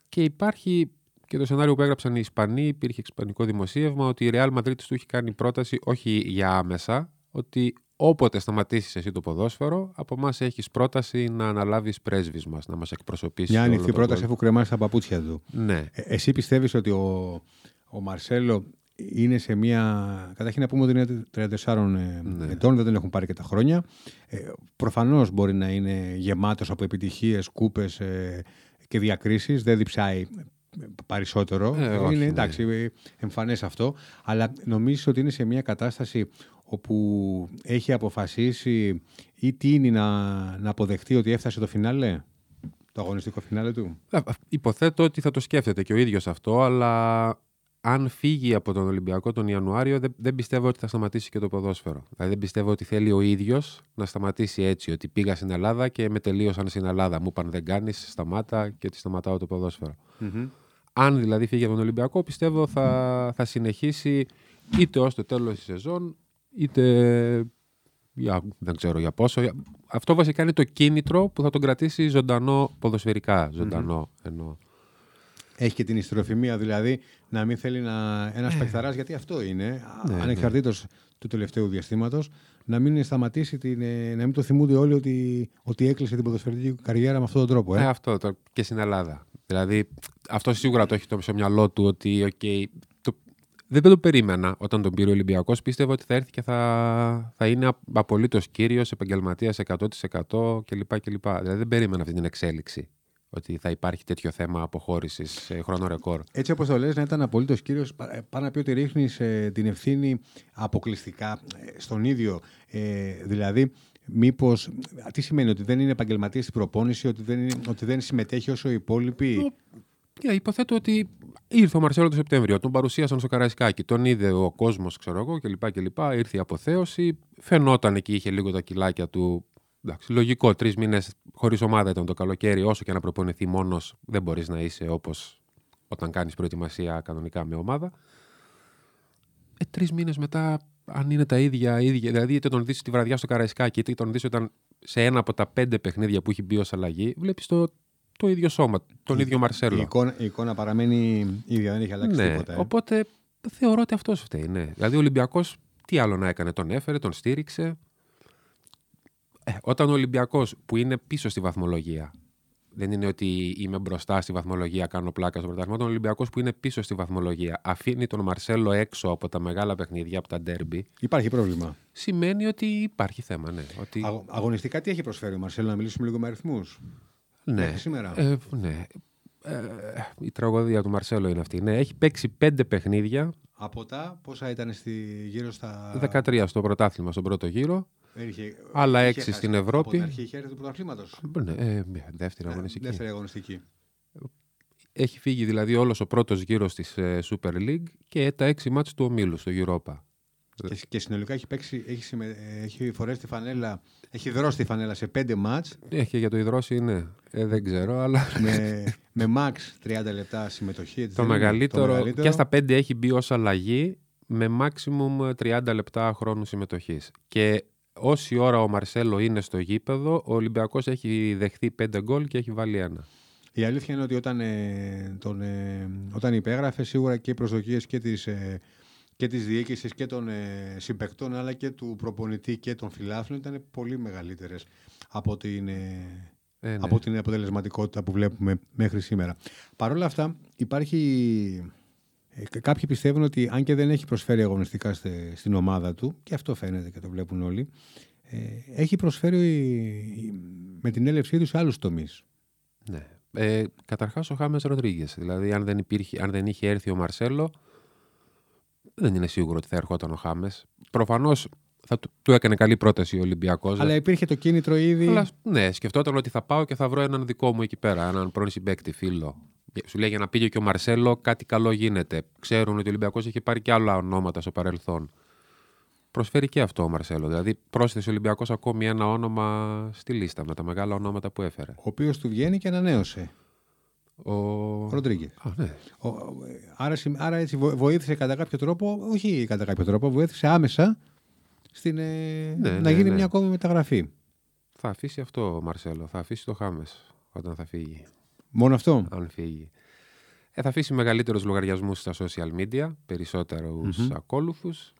Και 0.09 0.23
υπάρχει 0.23 0.91
και 1.27 1.39
το 1.39 1.47
σενάριο 1.47 1.75
που 1.75 1.83
έγραψαν 1.83 2.17
οι 2.17 2.21
Ισπανοί, 2.21 2.67
υπήρχε 2.67 3.01
ισπανικό 3.01 3.45
δημοσίευμα, 3.45 4.07
ότι 4.07 4.25
η 4.25 4.31
Real 4.33 4.53
Madrid 4.59 4.75
τους 4.77 4.91
έχει 4.91 5.07
κάνει 5.07 5.33
πρόταση 5.33 5.79
όχι 5.85 6.23
για 6.27 6.51
άμεσα, 6.51 7.11
ότι 7.31 7.75
όποτε 7.97 8.39
σταματήσεις 8.39 8.97
εσύ 8.97 9.13
το 9.13 9.21
ποδόσφαιρο, 9.21 9.93
από 9.95 10.15
εμάς 10.19 10.41
έχεις 10.41 10.71
πρόταση 10.71 11.25
να 11.25 11.49
αναλάβεις 11.49 12.01
πρέσβη 12.01 12.43
μα, 12.49 12.59
να 12.67 12.77
μας 12.77 12.93
εκπροσωπήσεις. 12.93 13.51
Μια 13.51 13.63
ανοιχτή 13.63 13.93
πρόταση, 13.93 14.25
αφού 14.25 14.37
κρεμάσει 14.37 14.71
τα 14.71 14.77
παπούτσια 14.77 15.21
του. 15.21 15.43
Ναι. 15.51 15.85
Ε, 15.93 16.03
εσύ 16.03 16.33
πιστεύεις 16.33 16.75
ότι 16.75 16.91
ο, 16.91 17.43
ο 17.91 18.01
Μαρσέλο 18.01 18.67
είναι 19.09 19.39
σε 19.39 19.55
μια. 19.55 20.33
Καταρχήν 20.37 20.63
να 20.63 20.69
πούμε 20.69 20.83
ότι 20.83 20.91
είναι 20.91 21.27
34 21.65 21.77
ναι. 21.77 22.47
ετών, 22.51 22.77
δεν 22.77 22.95
έχουν 22.95 23.11
πάρει 23.11 23.27
και 23.27 23.33
τα 23.33 23.43
χρόνια. 23.43 23.85
Ε, 24.27 24.39
Προφανώς 24.77 25.31
μπορεί 25.31 25.53
να 25.53 25.71
είναι 25.71 26.15
γεμάτος 26.17 26.71
από 26.71 26.85
επιτυχίες, 26.85 27.49
κούπες 27.49 28.01
ε, 28.01 28.43
και 28.89 28.99
διακρίσεις. 28.99 29.63
Δεν 29.63 29.79
διψάει 29.79 30.27
περισσότερο. 31.07 31.77
Ε, 31.79 31.97
όχι, 31.97 32.15
είναι 32.15 32.25
ναι. 32.25 32.31
εντάξει, 32.31 32.91
εμφανές 33.17 33.63
αυτό. 33.63 33.95
Αλλά 34.25 34.53
νομίζει 34.65 35.11
ότι 35.11 35.21
είναι 35.21 35.31
σε 35.31 35.45
μια 35.45 35.63
κατάσταση 35.63 36.29
όπου 36.65 37.49
έχει 37.63 37.93
αποφασίσει 37.93 39.03
ή 39.35 39.53
τίνει 39.53 39.91
να, 39.91 40.09
να 40.59 40.71
αποδεχτεί 40.71 41.17
ότι 41.17 41.33
έφτασε 41.33 41.61
το 41.61 41.67
φινάλε, 41.67 42.21
το 42.93 43.01
αγωνιστικό 43.01 43.41
φινάλε 43.41 43.73
του. 43.73 43.99
Ε, 44.11 44.19
Υποθέτω 44.49 45.03
ότι 45.03 45.21
θα 45.21 45.31
το 45.31 45.41
σκέφτεται 45.41 45.83
και 45.83 45.93
ο 45.93 45.97
ίδιος 45.97 46.27
αυτό, 46.27 46.63
αλλά 46.63 47.29
αν 47.81 48.09
φύγει 48.09 48.55
από 48.55 48.73
τον 48.73 48.87
Ολυμπιακό 48.87 49.33
τον 49.33 49.49
Ιανουάριο, 49.49 49.99
δεν, 49.99 50.15
δεν 50.17 50.35
πιστεύω 50.35 50.69
ότι 50.69 50.79
θα 50.79 50.87
σταματήσει 50.87 51.31
και 51.31 51.39
το 51.39 51.49
ποδόσφαιρο. 51.49 52.03
Δηλαδή 52.11 52.29
δεν 52.33 52.39
πιστεύω 52.39 52.71
ότι 52.71 52.85
θέλει 52.85 53.13
ο 53.13 53.21
ίδιος 53.21 53.81
να 53.95 54.07
σταματήσει 54.07 54.63
έτσι, 54.63 54.91
ότι 54.91 55.09
πήγα 55.09 55.35
στην 55.35 55.51
Ελλάδα 55.51 55.89
και 55.89 56.09
με 56.11 56.21
τελείωσαν 56.21 56.69
στην 56.69 56.85
Ελλάδα. 56.85 57.21
Μου 57.21 57.27
είπαν 57.29 57.51
δεν 57.51 57.65
κάνεις, 57.65 58.11
σταμάτα 58.11 58.71
και 58.71 58.87
ότι 58.87 58.97
σταματάω 58.97 59.39
το 59.39 59.47
ποδόσφαιρο. 59.47 59.95
Αν 60.93 61.19
δηλαδή 61.21 61.47
φύγει 61.47 61.65
από 61.65 61.73
τον 61.73 61.83
Ολυμπιακό, 61.83 62.23
πιστεύω 62.23 62.67
θα, 62.67 63.33
θα 63.37 63.45
συνεχίσει 63.45 64.27
είτε 64.79 64.99
ως 65.01 65.15
το 65.15 65.25
τέλος 65.25 65.55
της 65.55 65.65
σεζόν, 65.65 66.17
είτε 66.57 67.45
για, 68.13 68.43
δεν 68.59 68.77
ξέρω 68.77 68.99
για 68.99 69.13
πόσο. 69.13 69.41
Για- 69.41 69.55
Αυτό 69.87 70.15
βασικά 70.15 70.43
είναι 70.43 70.53
το 70.53 70.65
κίνητρο 70.65 71.29
που 71.29 71.43
θα 71.43 71.51
τον 71.51 71.61
κρατήσει 71.61 72.09
ζωντανό 72.09 72.77
ποδοσφαιρικά. 72.79 73.51
Ζωντανό 73.53 74.11
εννοώ. 74.23 74.57
Έχει 75.61 75.75
και 75.75 75.85
την 75.85 75.97
ιστροφημία 75.97 76.59
δηλαδή 76.59 77.01
να 77.29 77.45
μην 77.45 77.57
θέλει 77.57 77.81
να, 77.81 78.27
ένας 78.35 78.57
παιχταράς, 78.57 78.95
γιατί 78.95 79.15
αυτό 79.15 79.43
είναι, 79.43 79.83
Ναι, 80.09 80.15
ναι. 80.15 80.23
ανεξαρτήτως 80.23 80.87
του 81.19 81.27
τελευταίου 81.27 81.69
διαστήματος, 81.69 82.31
να 82.65 82.79
μην 82.79 83.05
σταματήσει, 83.05 83.59
την, 83.59 83.83
ε, 83.83 84.15
να 84.15 84.25
μην 84.25 84.33
το 84.33 84.43
θυμούνται 84.43 84.77
όλοι 84.77 84.95
ότι, 84.95 85.49
ότι 85.63 85.89
έκλεισε 85.89 86.15
την 86.15 86.25
ποδοσφαιρική 86.25 86.75
καριέρα 86.83 87.19
με 87.19 87.25
αυτόν 87.25 87.41
τον 87.41 87.51
τρόπο. 87.51 87.77
Ε, 87.77 87.81
Ε. 87.81 87.87
αυτό 87.87 88.17
το, 88.17 88.37
και 88.53 88.63
στην 88.63 88.79
Ελλάδα. 88.79 89.27
Δηλαδή, 89.47 89.89
αυτό 90.31 90.55
σίγουρα 90.55 90.87
το 90.87 90.95
έχει 90.95 91.07
το 91.07 91.21
στο 91.21 91.35
μυαλό 91.35 91.71
του 91.71 91.85
ότι 91.85 92.33
okay, 92.33 92.65
το, 93.01 93.13
δεν 93.67 93.83
το 93.83 93.99
περίμενα 93.99 94.55
όταν 94.59 94.83
τον 94.83 94.93
πήρε 94.93 95.09
ο 95.09 95.13
Ολυμπιακός. 95.13 95.63
Πίστευα 95.63 95.93
ότι 95.93 96.05
θα 96.07 96.15
έρθει 96.15 96.31
και 96.31 96.43
θα, 96.43 97.35
θα 97.37 97.47
είναι 97.47 97.71
απολύτως 97.93 98.49
κύριος, 98.49 98.93
επαγγελματίας 98.93 99.59
100% 99.67 100.63
κλπ. 100.65 101.01
κλπ. 101.01 101.23
Δηλαδή, 101.23 101.55
δεν 101.57 101.69
περίμενα 101.69 102.03
αυτή 102.03 102.15
την 102.15 102.25
εξέλιξη. 102.25 102.89
Ότι 103.31 103.57
θα 103.61 103.71
υπάρχει 103.71 104.05
τέτοιο 104.05 104.31
θέμα 104.31 104.63
αποχώρησης 104.63 105.31
σε 105.31 105.61
χρόνο 105.63 105.87
ρεκόρ. 105.87 106.23
Έτσι 106.33 106.53
όπως 106.53 106.67
το 106.67 106.79
λες, 106.79 106.95
να 106.97 107.03
ήταν 107.03 107.23
απολύτως 107.23 107.63
κύριος, 107.63 107.95
πάνω 108.29 108.45
να 108.45 108.51
πει 108.51 108.59
ότι 108.59 108.73
ρίχνεις 108.73 109.21
την 109.53 109.67
ευθύνη 109.67 110.21
αποκλειστικά 110.53 111.41
ε, 111.57 111.81
στον 111.81 112.05
ίδιο. 112.05 112.41
Ε, 112.67 113.13
δηλαδή, 113.25 113.73
μήπως, 114.07 114.71
τι 115.13 115.21
σημαίνει, 115.21 115.51
ότι 115.51 115.63
δεν 115.63 115.81
είναι 115.81 115.91
επαγγελματίας 115.91 116.45
στην 116.45 116.57
προπόνηση, 116.57 117.07
ότι 117.09 117.23
δεν, 117.23 117.39
είναι- 117.39 117.61
ότι 117.69 117.85
δεν 117.85 118.01
συμμετέχει 118.01 118.51
όσο 118.51 118.71
οι 118.71 118.75
υπόλοιποι; 118.75 119.53
Yeah, 120.23 120.35
υποθέτω 120.35 120.75
ότι 120.75 121.09
ήρθε 121.49 121.77
ο 121.77 121.81
Μαρσέλο 121.81 122.09
το 122.09 122.17
Σεπτέμβριο, 122.17 122.59
τον 122.59 122.71
παρουσίασαν 122.73 123.19
στο 123.19 123.29
Καραϊσκάκι, 123.29 123.85
τον 123.85 124.05
είδε 124.05 124.31
ο 124.33 124.51
κόσμος, 124.51 124.97
ξέρω 124.97 125.19
εγώ 125.19 125.39
κλπ. 125.39 125.71
κλπ. 125.73 125.99
Ήρθε 125.99 126.37
η 126.37 126.41
αποθέωση. 126.41 127.19
Φαινόταν 127.41 127.97
εκεί, 127.97 128.15
είχε 128.15 128.31
λίγο 128.31 128.51
τα 128.51 128.61
κιλάκια 128.61 129.09
του. 129.09 129.45
Εντάξει, 129.85 130.13
λογικό, 130.13 130.55
τρεις 130.55 130.77
μήνες 130.77 131.15
χωρίς 131.33 131.61
ομάδα 131.61 131.91
ήταν 131.91 132.07
το 132.07 132.15
καλοκαίρι. 132.15 132.63
Όσο 132.63 132.85
και 132.85 132.93
να 132.93 133.01
προπονηθεί 133.01 133.47
μόνος, 133.47 133.95
δεν 134.01 134.23
μπορείς 134.23 134.49
να 134.49 134.61
είσαι 134.61 134.89
όπως 134.89 135.41
όταν 135.89 136.11
κάνεις 136.11 136.35
προετοιμασία 136.35 137.01
κανονικά 137.01 137.45
με 137.45 137.55
ομάδα. 137.55 137.93
Ε, 139.59 139.65
τρεις 139.71 139.93
μήνες 139.93 140.19
μετά, 140.19 140.59
αν 140.85 141.11
είναι 141.11 141.25
τα 141.27 141.39
ίδια, 141.39 141.81
ίδια 141.81 142.11
δηλαδή 142.11 142.35
είτε 142.35 142.49
τον 142.49 142.65
δεις 142.65 142.83
τη 142.83 142.91
βραδιά 142.91 143.17
στο 143.17 143.27
Καραϊσκάκι, 143.27 143.81
είτε 143.81 143.95
τον 143.95 144.13
δεις 144.13 144.25
όταν 144.25 144.51
σε 144.79 145.05
ένα 145.05 145.19
από 145.19 145.35
τα 145.35 145.47
πέντε 145.47 145.79
παιχνίδια 145.79 146.23
που 146.23 146.31
έχει 146.31 146.43
μπει 146.43 146.57
ως 146.57 146.73
αλλαγή, 146.73 147.15
βλέπεις 147.17 147.47
το, 147.47 147.67
το 148.19 148.29
ίδιο 148.29 148.49
σώμα, 148.49 148.85
τον 149.03 149.19
ίδιο 149.19 149.39
Μαρσέλο. 149.39 149.77
Η 149.77 149.81
εικόνα, 149.81 150.15
η 150.19 150.25
εικόνα 150.25 150.55
παραμένει 150.55 151.19
ίδια, 151.47 151.73
δεν 151.73 151.83
έχει 151.83 151.93
αλλάξει 151.93 152.17
Ναι, 152.21 152.31
τίποτα. 152.31 152.53
ε. 152.53 152.57
οπότε 152.57 153.05
θεωρώ 153.51 153.81
ότι 153.81 153.95
αυτό 153.95 154.15
φταίει. 154.17 154.47
Ναι. 154.49 154.65
Δηλαδή 154.65 154.97
ο 154.97 154.99
Ολυμπιακός 154.99 155.57
τι 155.87 155.99
άλλο 155.99 156.17
να 156.17 156.29
έκανε, 156.29 156.53
τον 156.53 156.71
έφερε, 156.71 156.99
τον 156.99 157.13
στήριξε. 157.13 157.79
Ε, 159.51 159.59
όταν 159.63 159.89
ο 159.89 159.93
Ολυμπιακός 159.93 160.55
που 160.67 160.77
είναι 160.77 160.97
πίσω 160.99 161.29
στη 161.29 161.41
βαθμολογία, 161.41 162.13
δεν 162.75 162.93
είναι 162.93 163.07
ότι 163.07 163.55
είμαι 163.59 163.79
μπροστά 163.79 164.21
στη 164.21 164.33
βαθμολογία, 164.33 164.87
κάνω 164.87 165.13
πλάκα 165.13 165.39
στο 165.39 165.47
πρωτάθλημα. 165.49 165.75
Όταν 165.77 165.87
ο 165.87 165.91
Ολυμπιακός 165.91 166.31
που 166.31 166.41
είναι 166.41 166.53
πίσω 166.53 166.83
στη 166.83 166.95
βαθμολογία 166.95 167.61
αφήνει 167.65 168.07
τον 168.07 168.21
Μαρσέλο 168.21 168.73
έξω 168.73 169.09
από 169.09 169.29
τα 169.29 169.39
μεγάλα 169.41 169.75
παιχνίδια, 169.75 170.19
από 170.19 170.29
τα 170.29 170.41
ντέρμπι, 170.41 170.87
Υπάρχει 171.01 171.29
πρόβλημα. 171.29 171.77
σημαίνει 171.93 172.47
ότι 172.47 172.67
υπάρχει 172.67 173.23
θέμα. 173.23 173.53
Ναι, 173.53 173.63
ότι... 173.81 174.03
Αγω- 174.05 174.25
αγωνιστικά 174.29 174.81
τι 174.81 174.91
έχει 174.91 175.03
προσφέρει 175.03 175.35
ο 175.35 175.39
Μαρσέλο, 175.39 175.69
να 175.69 175.77
μιλήσουμε 175.77 176.07
λίγο 176.07 176.19
με 176.19 176.27
αριθμούς; 176.27 176.79
ναι. 177.45 177.55
μέχρι 177.55 177.79
σήμερα. 177.79 178.13
Ε, 178.17 178.37
ναι. 178.51 178.87
Ε, 179.45 179.61
η 180.21 180.31
τραγωδία 180.31 180.83
του 180.83 180.91
Μαρσέλο 180.91 181.29
είναι 181.29 181.41
αυτή. 181.41 181.61
Ναι, 181.61 181.77
έχει 181.79 181.95
παίξει 181.95 182.29
πέντε 182.29 182.65
παιχνίδια, 182.65 183.33
Από 183.53 183.85
τα 183.85 184.19
πόσα 184.23 184.51
ήταν 184.51 184.73
στη, 184.73 185.27
γύρω 185.29 185.51
στα. 185.51 185.99
13 186.13 186.45
στο 186.47 186.61
πρωτάθλημα 186.61 187.13
στον 187.13 187.23
πρώτο 187.25 187.47
γύρο. 187.47 187.87
Δεν 188.15 188.29
είχε- 188.29 188.57
Άλλα 188.73 188.99
είχε 189.01 189.09
έξι 189.09 189.21
χάσει. 189.21 189.33
στην 189.33 189.55
Από 189.55 189.65
Ευρώπη. 189.65 189.91
την 189.91 190.03
αρχή 190.03 190.23
είχε 190.23 190.37
έρθει 190.37 190.49
του 190.49 190.55
πρωταθλήματο. 190.57 191.05
Ναι, 191.43 191.53
ε, 191.53 191.83
μια 191.87 192.11
δεύτερη 192.13 192.49
αγωνιστική. 192.49 192.85
Δεύτερη 192.87 193.09
αγωνιστική. 193.09 193.61
Έχει 194.93 195.19
φύγει 195.19 195.45
δηλαδή 195.45 195.75
όλος 195.75 196.01
ο 196.01 196.07
πρώτος 196.07 196.41
γύρος 196.43 196.75
της 196.75 196.95
Super 196.99 197.53
League 197.55 197.83
και 198.09 198.33
τα 198.33 198.45
έξι 198.45 198.71
μάτς 198.71 198.95
του 198.95 199.05
ομίλου 199.05 199.37
στο 199.37 199.51
Europa. 199.55 199.95
Και, 200.55 200.77
και 200.89 200.99
συνολικά 200.99 201.35
έχει, 201.35 201.47
παίξει, 201.47 201.85
έχει, 201.87 202.03
συμμε- 202.05 202.37
ε, 202.37 202.63
έχει 202.63 202.93
φορέσει 202.93 203.21
τη 203.21 203.27
φανέλα, 203.27 203.81
έχει 204.11 204.31
δρώσει 204.31 204.57
τη 204.57 204.65
φανέλα 204.65 204.95
σε 204.95 205.07
πέντε 205.07 205.35
μάτς 205.35 205.77
Έχει 205.89 206.19
για 206.19 206.31
το 206.31 206.37
υδρόση, 206.39 206.79
ναι. 206.81 207.07
Ε, 207.31 207.47
δεν 207.47 207.65
ξέρω, 207.65 207.99
αλλά 207.99 208.27
με, 208.41 208.85
με 209.13 209.25
max 209.37 209.53
30 209.87 210.13
λεπτά 210.13 210.49
συμμετοχή. 210.49 211.03
έτσι 211.03 211.17
το, 211.17 211.23
δεν 211.23 211.31
είναι; 211.31 211.39
μεγαλύτερο, 211.41 212.11
Και 212.11 212.31
στα 212.31 212.47
πέντε 212.47 212.75
έχει 212.77 212.95
μπει 212.95 213.11
ως 213.11 213.31
αλλαγή 213.31 213.99
με 214.27 214.47
maximum 214.61 215.33
30 215.43 215.75
λεπτά 215.75 216.13
χρόνου 216.15 216.45
συμμετοχής. 216.45 217.11
Και 217.29 217.65
όση 217.93 218.37
ώρα 218.37 218.63
ο 218.63 218.69
Μαρσέλο 218.69 219.19
είναι 219.19 219.41
στο 219.41 219.59
γήπεδο, 219.59 220.23
ο 220.27 220.35
Ολυμπιακός 220.35 220.87
έχει 220.87 221.35
δεχθεί 221.39 221.71
πέντε 221.71 222.03
γκολ 222.03 222.27
και 222.27 222.39
έχει 222.39 222.53
βάλει 222.53 222.79
ένα. 222.79 223.07
Η 223.53 223.65
αλήθεια 223.65 223.95
είναι 223.95 224.03
ότι 224.03 224.15
όταν, 224.15 224.41
ε, 224.41 225.17
τον, 225.19 225.43
ε, 225.43 225.91
όταν 226.13 226.35
υπέγραφε 226.35 226.83
σίγουρα 226.83 227.17
και 227.17 227.31
οι 227.31 227.35
προσδοκίες 227.35 227.87
και 227.87 227.99
της, 227.99 228.27
ε, 228.27 228.61
και 229.17 229.27
της 229.27 229.47
διοίκησης 229.47 229.95
και 229.95 230.07
των 230.07 230.29
ε, 230.29 230.77
συμπεκτών 230.79 231.35
αλλά 231.35 231.53
και 231.53 231.71
του 231.71 231.95
προπονητή 231.99 232.59
και 232.59 232.75
των 232.75 232.91
φιλάθλων 232.91 233.39
ήταν 233.39 233.65
πολύ 233.71 233.99
μεγαλύτερες 233.99 234.67
από 235.09 235.37
την, 235.37 235.69
ε, 235.69 236.31
Ε, 236.63 236.69
ναι. 236.69 236.79
από 236.81 236.99
την 236.99 237.17
αποτελεσματικότητα 237.17 238.03
που 238.03 238.13
βλέπουμε 238.13 238.61
μέχρι 238.75 239.01
σήμερα. 239.01 239.37
Παρ' 239.77 239.93
όλα 239.93 240.07
αυτά 240.07 240.37
υπάρχει... 240.57 241.73
ε, 242.41 242.45
κα- 242.51 242.61
Κάποιοι 242.61 242.87
πιστεύουν 242.87 243.23
ότι 243.23 243.49
αν 243.53 243.65
και 243.65 243.75
δεν 243.75 243.91
έχει 243.91 244.05
προσφέρει 244.07 244.43
αγωνιστικά 244.43 244.93
στε- 244.93 245.37
στην 245.37 245.55
ομάδα 245.55 245.95
του, 245.95 246.17
και 246.23 246.35
αυτό 246.35 246.55
φαίνεται 246.55 246.91
και 246.91 247.01
το 247.01 247.09
βλέπουν 247.11 247.43
όλοι, 247.43 247.69
ε, 248.23 248.37
έχει 248.75 248.97
προσφέρει 248.97 249.39
ε, 249.39 250.33
με 250.81 250.91
την 250.91 251.07
έλευσή 251.07 251.39
του 251.39 251.47
σε 251.47 251.59
άλλους 251.59 251.79
τομείς. 251.79 252.23
Ναι. 252.91 253.07
Ε, 253.33 253.65
Καταρχάς 253.85 254.31
ο 254.31 254.35
Χάμες 254.35 254.63
Ροντρίγκες. 254.63 255.15
Δηλαδή, 255.19 255.53
αν 255.53 255.65
δεν, 255.65 255.79
υπήρχε, 255.79 256.23
αν 256.23 256.31
δεν 256.31 256.47
είχε 256.47 256.69
έρθει 256.69 256.91
ο 256.91 256.95
Μαρσέλο, 256.97 257.51
δεν 258.95 259.15
είναι 259.15 259.27
σίγουρο 259.27 259.57
ότι 259.57 259.67
θα 259.67 259.77
ερχόταν 259.77 260.11
ο 260.11 260.15
Χάμες. 260.17 260.65
Προφανώς 260.91 261.49
θα 261.87 261.99
του, 261.99 262.11
του 262.23 262.33
έκανε 262.33 262.55
καλή 262.55 262.77
πρόταση 262.77 263.19
ο 263.19 263.21
Ολυμπιακός. 263.21 263.81
Αλλά 263.81 263.95
υπήρχε 263.95 264.27
το 264.27 264.35
κίνητρο 264.35 264.77
ήδη. 264.77 265.07
Αλλά, 265.07 265.27
ναι, 265.43 265.73
σκεφτόταν 265.73 266.17
ότι 266.17 266.31
θα 266.31 266.43
πάω 266.43 266.65
και 266.65 266.75
θα 266.75 266.89
βρω 266.89 267.01
έναν 267.01 267.27
δικό 267.27 267.55
μου 267.55 267.63
εκεί 267.63 267.77
πέρα, 267.77 268.09
έναν 268.09 268.31
πρώην 268.31 268.51
συμπέκτη 268.51 268.93
φίλο. 268.93 269.37
Σου 269.87 269.99
λέει 269.99 270.09
για 270.09 270.19
να 270.19 270.29
πήγε 270.29 270.49
και 270.49 270.59
ο 270.59 270.61
Μαρσέλο, 270.61 271.17
κάτι 271.17 271.45
καλό 271.45 271.71
γίνεται. 271.71 272.23
Ξέρουν 272.39 272.75
ότι 272.75 272.87
ο 272.87 272.89
Ολυμπιακός 272.89 273.27
είχε 273.27 273.41
πάρει 273.41 273.61
και 273.63 273.73
άλλα 273.73 273.97
ονόματα 273.97 274.41
στο 274.41 274.53
παρελθόν. 274.53 275.11
Προσφέρει 276.11 276.49
και 276.49 276.61
αυτό 276.61 276.83
ο 276.83 276.89
Μαρσέλο. 276.89 277.29
Δηλαδή, 277.29 277.59
πρόσθεσε 277.71 278.09
ο 278.09 278.13
Ολυμπιακός 278.13 278.51
ακόμη 278.51 278.87
ένα 278.87 279.07
όνομα 279.09 279.89
στη 279.93 280.13
λίστα 280.13 280.45
με 280.45 280.55
τα 280.55 280.63
μεγάλα 280.63 280.95
ονόματα 280.95 281.31
που 281.31 281.43
έφερε. 281.43 281.73
Ο 281.77 281.83
οποίος 281.85 282.19
του 282.19 282.29
βγαίνει 282.29 282.59
και 282.59 282.69
ανανέωσε. 282.69 283.31
Ο... 284.17 284.33
Ο 284.33 284.89
Ροντρίγκες. 284.93 285.31
Α, 285.43 285.51
ναι. 285.57 285.75
Ο- 285.99 286.09
ο- 286.09 286.37
Άρα, 286.77 286.97
συμ- 286.97 287.21
άρα 287.21 287.37
έτσι 287.37 287.57
βο- 287.57 287.77
βοήθησε 287.77 288.15
κατά 288.15 288.37
κάποιο 288.37 288.59
τρόπο, 288.59 288.99
όχι 289.13 289.47
κατά 289.47 289.65
κάποιο 289.65 289.85
τρόπο, 289.85 290.11
βοήθησε 290.11 290.47
άμεσα 290.47 290.99
στην, 291.73 291.99
ε, 291.99 292.55
Ναι, 292.59 292.71
να 292.71 292.81
ναι, 292.81 292.91
γίνει 292.91 293.09
ναι. 293.09 293.15
μια 293.15 293.25
ακόμη 293.25 293.49
μεταγραφή. 293.49 294.11
Θα 294.79 294.89
αφήσει 294.89 295.21
αυτό 295.21 295.55
ο 295.57 295.61
Μαρσέλο. 295.61 296.07
Θα 296.07 296.19
αφήσει 296.19 296.45
το 296.45 296.53
Χάμες 296.55 297.15
όταν 297.33 297.55
θα 297.55 297.65
φύγει. 297.65 298.07
Μόνο 298.51 298.75
αυτό; 298.75 299.07
Αν 299.11 299.29
φύγει. 299.31 299.71
Ε, 300.53 300.63
θα 300.63 300.69
αφήσει 300.69 300.93
μεγαλύτερους 300.95 301.45
λογαριασμούς 301.45 302.01
στα 302.01 302.13
social 302.19 302.61
media, 302.61 302.93
περισσότερους 303.07 304.11
ακόλουθους. 304.13 304.93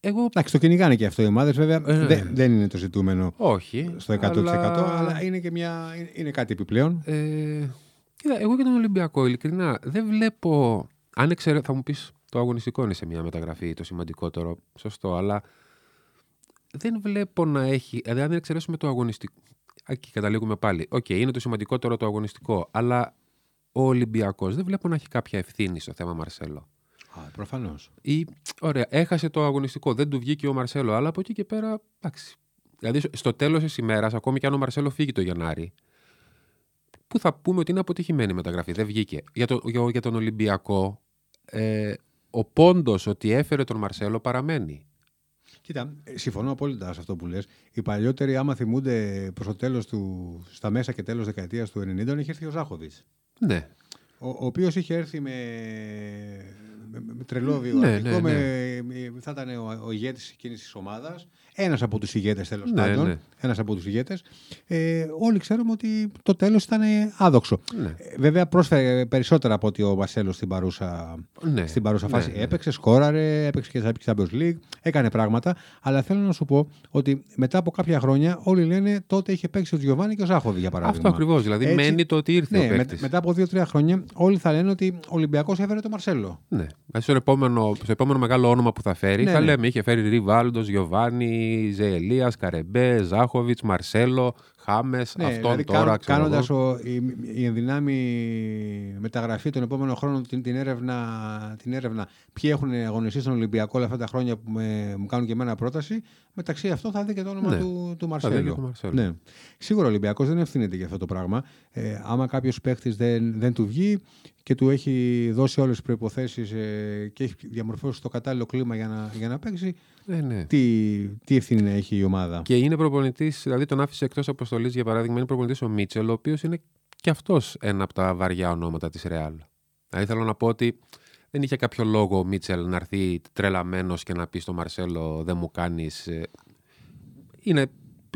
Εγώ. 0.00 0.24
Εντάξει, 0.24 0.52
το 0.52 0.58
κυνηγάνε 0.58 0.96
και 0.96 1.06
αυτό 1.06 1.22
οι 1.22 1.26
ομάδες, 1.26 1.56
βέβαια. 1.56 1.82
Ε, 1.86 2.06
δεν, 2.06 2.28
δεν 2.32 2.52
είναι 2.52 2.68
το 2.68 2.76
ζητούμενο 2.78 3.32
Όχι. 3.36 3.94
στο 3.96 4.14
100%, 4.14 4.16
αλλά, 4.46 5.22
είναι 5.22 5.38
και 5.38 5.50
μια, 5.50 5.94
είναι- 5.96 6.10
είναι 6.12 6.30
κάτι 6.30 6.52
επιπλέον. 6.52 7.02
Ε, 7.04 7.68
κοίτα, 8.16 8.40
εγώ 8.40 8.56
και 8.56 8.62
τον 8.62 8.74
Ολυμπιακό, 8.74 9.26
ειλικρινά, 9.26 9.78
δεν 9.82 10.06
βλέπω. 10.06 10.86
Αν 11.16 11.30
εξαιρε... 11.30 11.60
Θα 11.60 11.72
μου 11.72 11.82
πεις, 11.82 12.12
το 12.30 12.38
αγωνιστικό 12.38 12.82
είναι 12.84 12.94
σε 12.94 13.06
μια 13.06 13.22
μεταγραφή 13.22 13.74
το 13.74 13.84
σημαντικότερο. 13.84 14.58
Σωστό, 14.78 15.14
αλλά 15.16 15.42
δεν 16.72 17.00
βλέπω 17.02 17.44
να 17.44 17.62
έχει. 17.62 18.00
Δηλαδή, 18.04 18.20
αν 18.20 18.28
δεν 18.28 18.36
εξαιρέσουμε 18.36 18.76
το 18.76 18.88
αγωνιστικό. 18.88 19.34
Εκεί 19.86 20.10
καταλήγουμε 20.10 20.56
πάλι. 20.56 20.86
Οκ, 20.90 21.08
είναι 21.08 21.30
το 21.30 21.40
σημαντικότερο 21.40 21.96
το 21.96 22.06
αγωνιστικό, 22.06 22.68
αλλά 22.70 23.14
ο 23.72 23.82
Ολυμπιακός 23.82 24.54
δεν 24.54 24.64
βλέπω 24.64 24.88
να 24.88 24.94
έχει 24.94 25.08
κάποια 25.08 25.38
ευθύνη 25.38 25.80
στο 25.80 25.92
θέμα 25.92 26.12
Μαρσέλο. 26.12 26.68
Α, 27.14 27.20
προφανώς. 27.32 27.90
Ή, 28.00 28.26
ωραία, 28.60 28.86
έχασε 28.88 29.28
το 29.28 29.44
αγωνιστικό, 29.44 29.94
δεν 29.94 30.08
του 30.08 30.18
βγήκε 30.18 30.46
ο 30.46 30.52
Μαρσέλο, 30.52 30.92
αλλά 30.92 31.08
από 31.08 31.20
εκεί 31.20 31.32
και 31.32 31.44
πέρα. 31.44 31.80
Εντάξει. 32.00 32.36
Δηλαδή, 32.78 33.00
στο 33.12 33.32
τέλος 33.32 33.62
της 33.62 33.76
ημέρας, 33.76 34.14
ακόμη 34.14 34.38
και 34.38 34.46
αν 34.46 34.54
ο 34.54 34.58
Μαρσέλο 34.58 34.90
φύγει 34.90 35.12
το 35.12 35.20
Γενάρη, 35.20 35.72
που 37.08 37.18
θα 37.18 37.34
πούμε 37.34 37.60
ότι 37.60 37.70
είναι 37.70 37.80
αποτυχημένη 37.80 38.32
η 38.32 38.34
μεταγραφή, 38.34 38.72
δεν 38.72 38.86
βγήκε. 38.86 39.22
Για, 39.34 39.46
το, 39.46 39.60
για, 39.64 39.88
για 39.90 40.00
τον 40.00 40.14
Ολυμπιακό, 40.14 41.00
ε, 41.44 41.94
ο 42.30 42.44
πόντος 42.44 43.06
ότι 43.06 43.30
έφερε 43.30 43.64
τον 43.64 43.76
Μαρσέλο 43.76 44.20
παραμένει. 44.20 44.86
Κοίτα, 45.60 45.94
ε, 46.04 46.18
συμφωνώ 46.18 46.50
απόλυτα 46.50 46.92
σε 46.92 47.00
αυτό 47.00 47.16
που 47.16 47.26
λες. 47.26 47.46
Οι 47.72 47.82
παλιότεροι, 47.82 48.36
άμα 48.36 48.54
θυμούνται 48.54 49.30
προς 49.34 49.46
το 49.46 49.54
τέλος 49.54 49.86
του, 49.86 50.42
στα 50.50 50.70
μέσα 50.70 50.92
και 50.92 51.02
τέλος 51.02 51.24
δεκαετίας 51.26 51.70
του 51.70 51.80
90, 51.80 52.18
είχε 52.18 52.30
έρθει 52.30 52.46
ο 52.46 52.50
Ζάχοβιτ. 52.50 52.92
Ναι. 53.40 53.68
Ο, 54.18 54.28
ο 54.28 54.46
οποίος 54.46 54.76
είχε 54.76 54.94
έρθει 54.94 55.20
με, 55.20 55.30
με, 56.90 57.02
με 57.16 57.24
τρελό 57.24 57.52
Ναι, 57.52 57.58
βιογραφικό, 57.58 58.08
ναι, 58.08 58.20
με, 58.20 58.32
ναι. 58.32 59.10
με- 59.10 59.20
θα 59.20 59.30
ήταν 59.30 59.48
ο, 59.56 59.80
ο 59.84 59.90
ηγέτης 59.90 60.30
εκείνης 60.30 60.60
της 60.60 60.74
ομάδας. 60.74 61.28
Ένας 61.58 61.82
από 61.82 61.98
τους 61.98 62.14
ηγέτες 62.14 62.48
τέλος 62.48 62.70
Ναι, 62.72 62.80
πάντων. 62.82 63.06
ναι. 63.06 63.16
Ένας 63.40 63.58
από 63.58 63.74
τους 63.74 63.86
ηγέτες. 63.86 64.22
Ε, 64.66 65.06
όλοι 65.20 65.38
ξέρουμε 65.38 65.70
ότι 65.72 66.12
το 66.22 66.34
τέλος 66.34 66.64
ήταν 66.64 66.80
άδοξο. 67.18 67.60
Ναι. 67.82 67.86
Ε, 67.86 68.14
Βέβαια, 68.18 68.46
πρόσφερε 68.46 69.06
περισσότερα 69.06 69.54
από 69.54 69.66
ότι 69.66 69.82
ο 69.82 69.94
Μαρσέλο 69.96 70.32
στην 70.32 70.48
παρούσα, 70.48 71.14
Ναι. 71.42 71.66
στην 71.66 71.82
παρούσα 71.82 72.06
Ναι, 72.06 72.12
φάση. 72.12 72.32
ναι. 72.36 72.42
Έπαιξε, 72.42 72.70
σκόραρε, 72.70 73.46
έπαιξε 73.46 73.70
και 73.70 73.78
στα 73.78 73.92
Champions 74.04 74.34
League, 74.42 74.56
έκανε 74.82 75.10
πράγματα. 75.10 75.56
Αλλά 75.80 76.02
θέλω 76.02 76.20
να 76.20 76.32
σου 76.32 76.44
πω 76.44 76.68
ότι 76.90 77.24
μετά 77.36 77.58
από 77.58 77.70
κάποια 77.70 78.00
χρόνια 78.00 78.38
όλοι 78.42 78.64
λένε 78.64 79.00
τότε 79.06 79.32
είχε 79.32 79.48
παίξει 79.48 79.74
ο 79.74 79.78
Τζιοβάνι 79.78 80.14
και 80.14 80.22
ο 80.22 80.26
Ζάχοβι 80.26 80.60
για 80.60 80.70
παράδειγμα. 80.70 81.08
Αυτό 81.08 81.14
ακριβώς. 81.14 81.42
Δηλαδή, 81.42 81.64
Έτσι- 81.64 81.76
μένει 81.76 82.06
το 82.06 82.16
ότι 82.16 82.34
ήρθε 82.34 82.58
Ναι, 82.58 82.64
ο 82.64 82.68
με- 82.68 82.76
παίκτης. 82.76 83.00
μετά 83.00 83.18
από 83.18 83.32
δύο-τρία 83.32 83.66
χρόνια 83.66 84.04
όλοι 84.14 84.36
θα 84.38 84.52
λένε 84.52 84.70
ότι 84.70 84.98
ο 85.04 85.08
Ολυμπιακός 85.08 85.58
έφερε 85.58 85.80
τον 85.80 85.90
Μαρσέλο. 85.90 86.40
Ναι. 86.48 86.66
Δηλαδή, 86.86 87.00
στο 87.00 87.12
επόμενο, 87.12 87.72
στο 87.82 87.92
επόμενο 87.92 88.18
μεγάλο 88.18 88.50
όνομα 88.50 88.72
που 88.72 88.82
θα 88.82 88.94
φέρει, 88.94 89.24
Ναι, 89.24 89.30
θα 89.30 89.38
ναι. 89.40 89.44
λέμε 89.44 89.66
είχε 89.66 89.82
φέρει 89.82 90.08
Ριβάλντος, 90.08 90.68
Γιωβάνι, 90.68 91.45
Ζεελία, 91.74 92.32
Καρεμπέ, 92.38 93.02
Ζάχοβιτς, 93.02 93.62
Μαρσέλο, 93.62 94.34
Χάμες, 94.58 95.14
Ναι, 95.16 95.24
αυτόν 95.24 95.40
δηλαδή 95.40 95.64
τώρα. 95.64 95.96
ξέρω 95.96 96.18
κάνοντας 96.18 96.50
εγώ. 96.50 96.78
η, 96.82 97.02
η 97.34 97.44
ενδυνάμει 97.44 97.96
μεταγραφή 98.98 99.50
τον 99.50 99.62
επόμενο 99.62 99.94
χρόνο 99.94 100.20
την, 100.20 100.42
την, 100.42 100.56
έρευνα, 100.56 100.96
την 101.62 101.72
έρευνα 101.72 102.08
ποιοι 102.32 102.50
έχουν 102.52 102.70
αγωνιστεί 102.72 103.20
στον 103.20 103.32
Ολυμπιακό 103.32 103.72
όλα 103.74 103.84
αυτά 103.84 103.96
τα 103.96 104.06
χρόνια 104.06 104.36
που 104.36 104.50
με, 104.50 104.94
μου 104.98 105.06
κάνουν 105.06 105.26
και 105.26 105.32
εμένα 105.32 105.54
πρόταση, 105.54 106.02
μεταξύ 106.32 106.68
αυτών 106.70 106.92
θα 106.92 107.04
δει 107.04 107.14
και 107.14 107.22
το 107.22 107.30
όνομα 107.30 107.50
Ναι. 107.50 107.56
του, 107.58 107.96
του 107.98 108.08
Θα 108.20 108.28
δει 108.28 108.34
και 108.36 108.42
Μαρσέλο. 108.42 108.54
το 108.54 108.60
Μαρσέλο. 108.60 108.92
Ναι. 108.92 109.10
Σίγουρα 109.58 109.86
ο 109.86 109.88
Ολυμπιακός 109.88 110.28
δεν 110.28 110.38
ευθύνεται 110.38 110.76
για 110.76 110.84
αυτό 110.84 110.96
το 110.98 111.06
πράγμα. 111.06 111.44
Ε, 111.70 112.00
άμα 112.04 112.26
κάποιος 112.26 112.60
παίχτη 112.60 112.90
δεν, 112.90 113.38
δεν 113.40 113.52
του 113.52 113.66
βγει 113.66 114.00
και 114.46 114.54
του 114.54 114.70
έχει 114.70 115.30
δώσει 115.32 115.60
όλες 115.60 115.76
τις 115.76 115.84
προποθέσει 115.84 116.40
ε, 116.40 117.08
και 117.08 117.24
έχει 117.24 117.34
διαμορφώσει 117.42 118.02
το 118.02 118.08
κατάλληλο 118.08 118.46
κλίμα 118.46 118.76
για 118.76 118.88
να, 118.88 119.12
για 119.16 119.28
να 119.28 119.38
παίξει, 119.38 119.76
Ναι, 120.04 120.20
ναι. 120.20 120.44
τι, 120.44 121.08
τι 121.08 121.36
ευθύνη 121.36 121.62
να 121.62 121.70
έχει 121.70 121.96
η 121.96 122.04
ομάδα. 122.04 122.42
Και 122.44 122.56
είναι 122.56 122.76
προπονητής, 122.76 123.42
δηλαδή 123.42 123.64
τον 123.64 123.80
άφησε 123.80 124.04
εκτός 124.04 124.28
αποστολής 124.28 124.74
για 124.74 124.84
παράδειγμα, 124.84 125.16
είναι 125.16 125.26
προπονητής 125.26 125.62
ο 125.62 125.68
Μίτσελ, 125.68 126.08
ο 126.08 126.12
οποίος 126.12 126.42
είναι 126.42 126.60
και 126.96 127.10
αυτός 127.10 127.56
ένα 127.60 127.84
από 127.84 127.92
τα 127.92 128.14
βαριά 128.14 128.50
ονόματα 128.50 128.90
της 128.90 129.02
Ρεάλ. 129.02 129.34
Δηλαδή 129.88 130.08
θέλω 130.08 130.24
να 130.24 130.34
πω 130.34 130.46
ότι 130.46 130.78
δεν 131.30 131.42
είχε 131.42 131.56
κάποιο 131.56 131.84
λόγο 131.84 132.18
ο 132.18 132.24
Μίτσελ 132.24 132.68
να 132.68 132.76
έρθει 132.76 133.20
τρελαμένος 133.32 134.02
και 134.02 134.12
να 134.12 134.26
πει 134.26 134.38
στο 134.38 134.52
Μαρσέλο 134.52 135.22
δεν 135.24 135.36
μου 135.36 135.50
κάνεις. 135.50 136.08
Είναι 137.40 137.66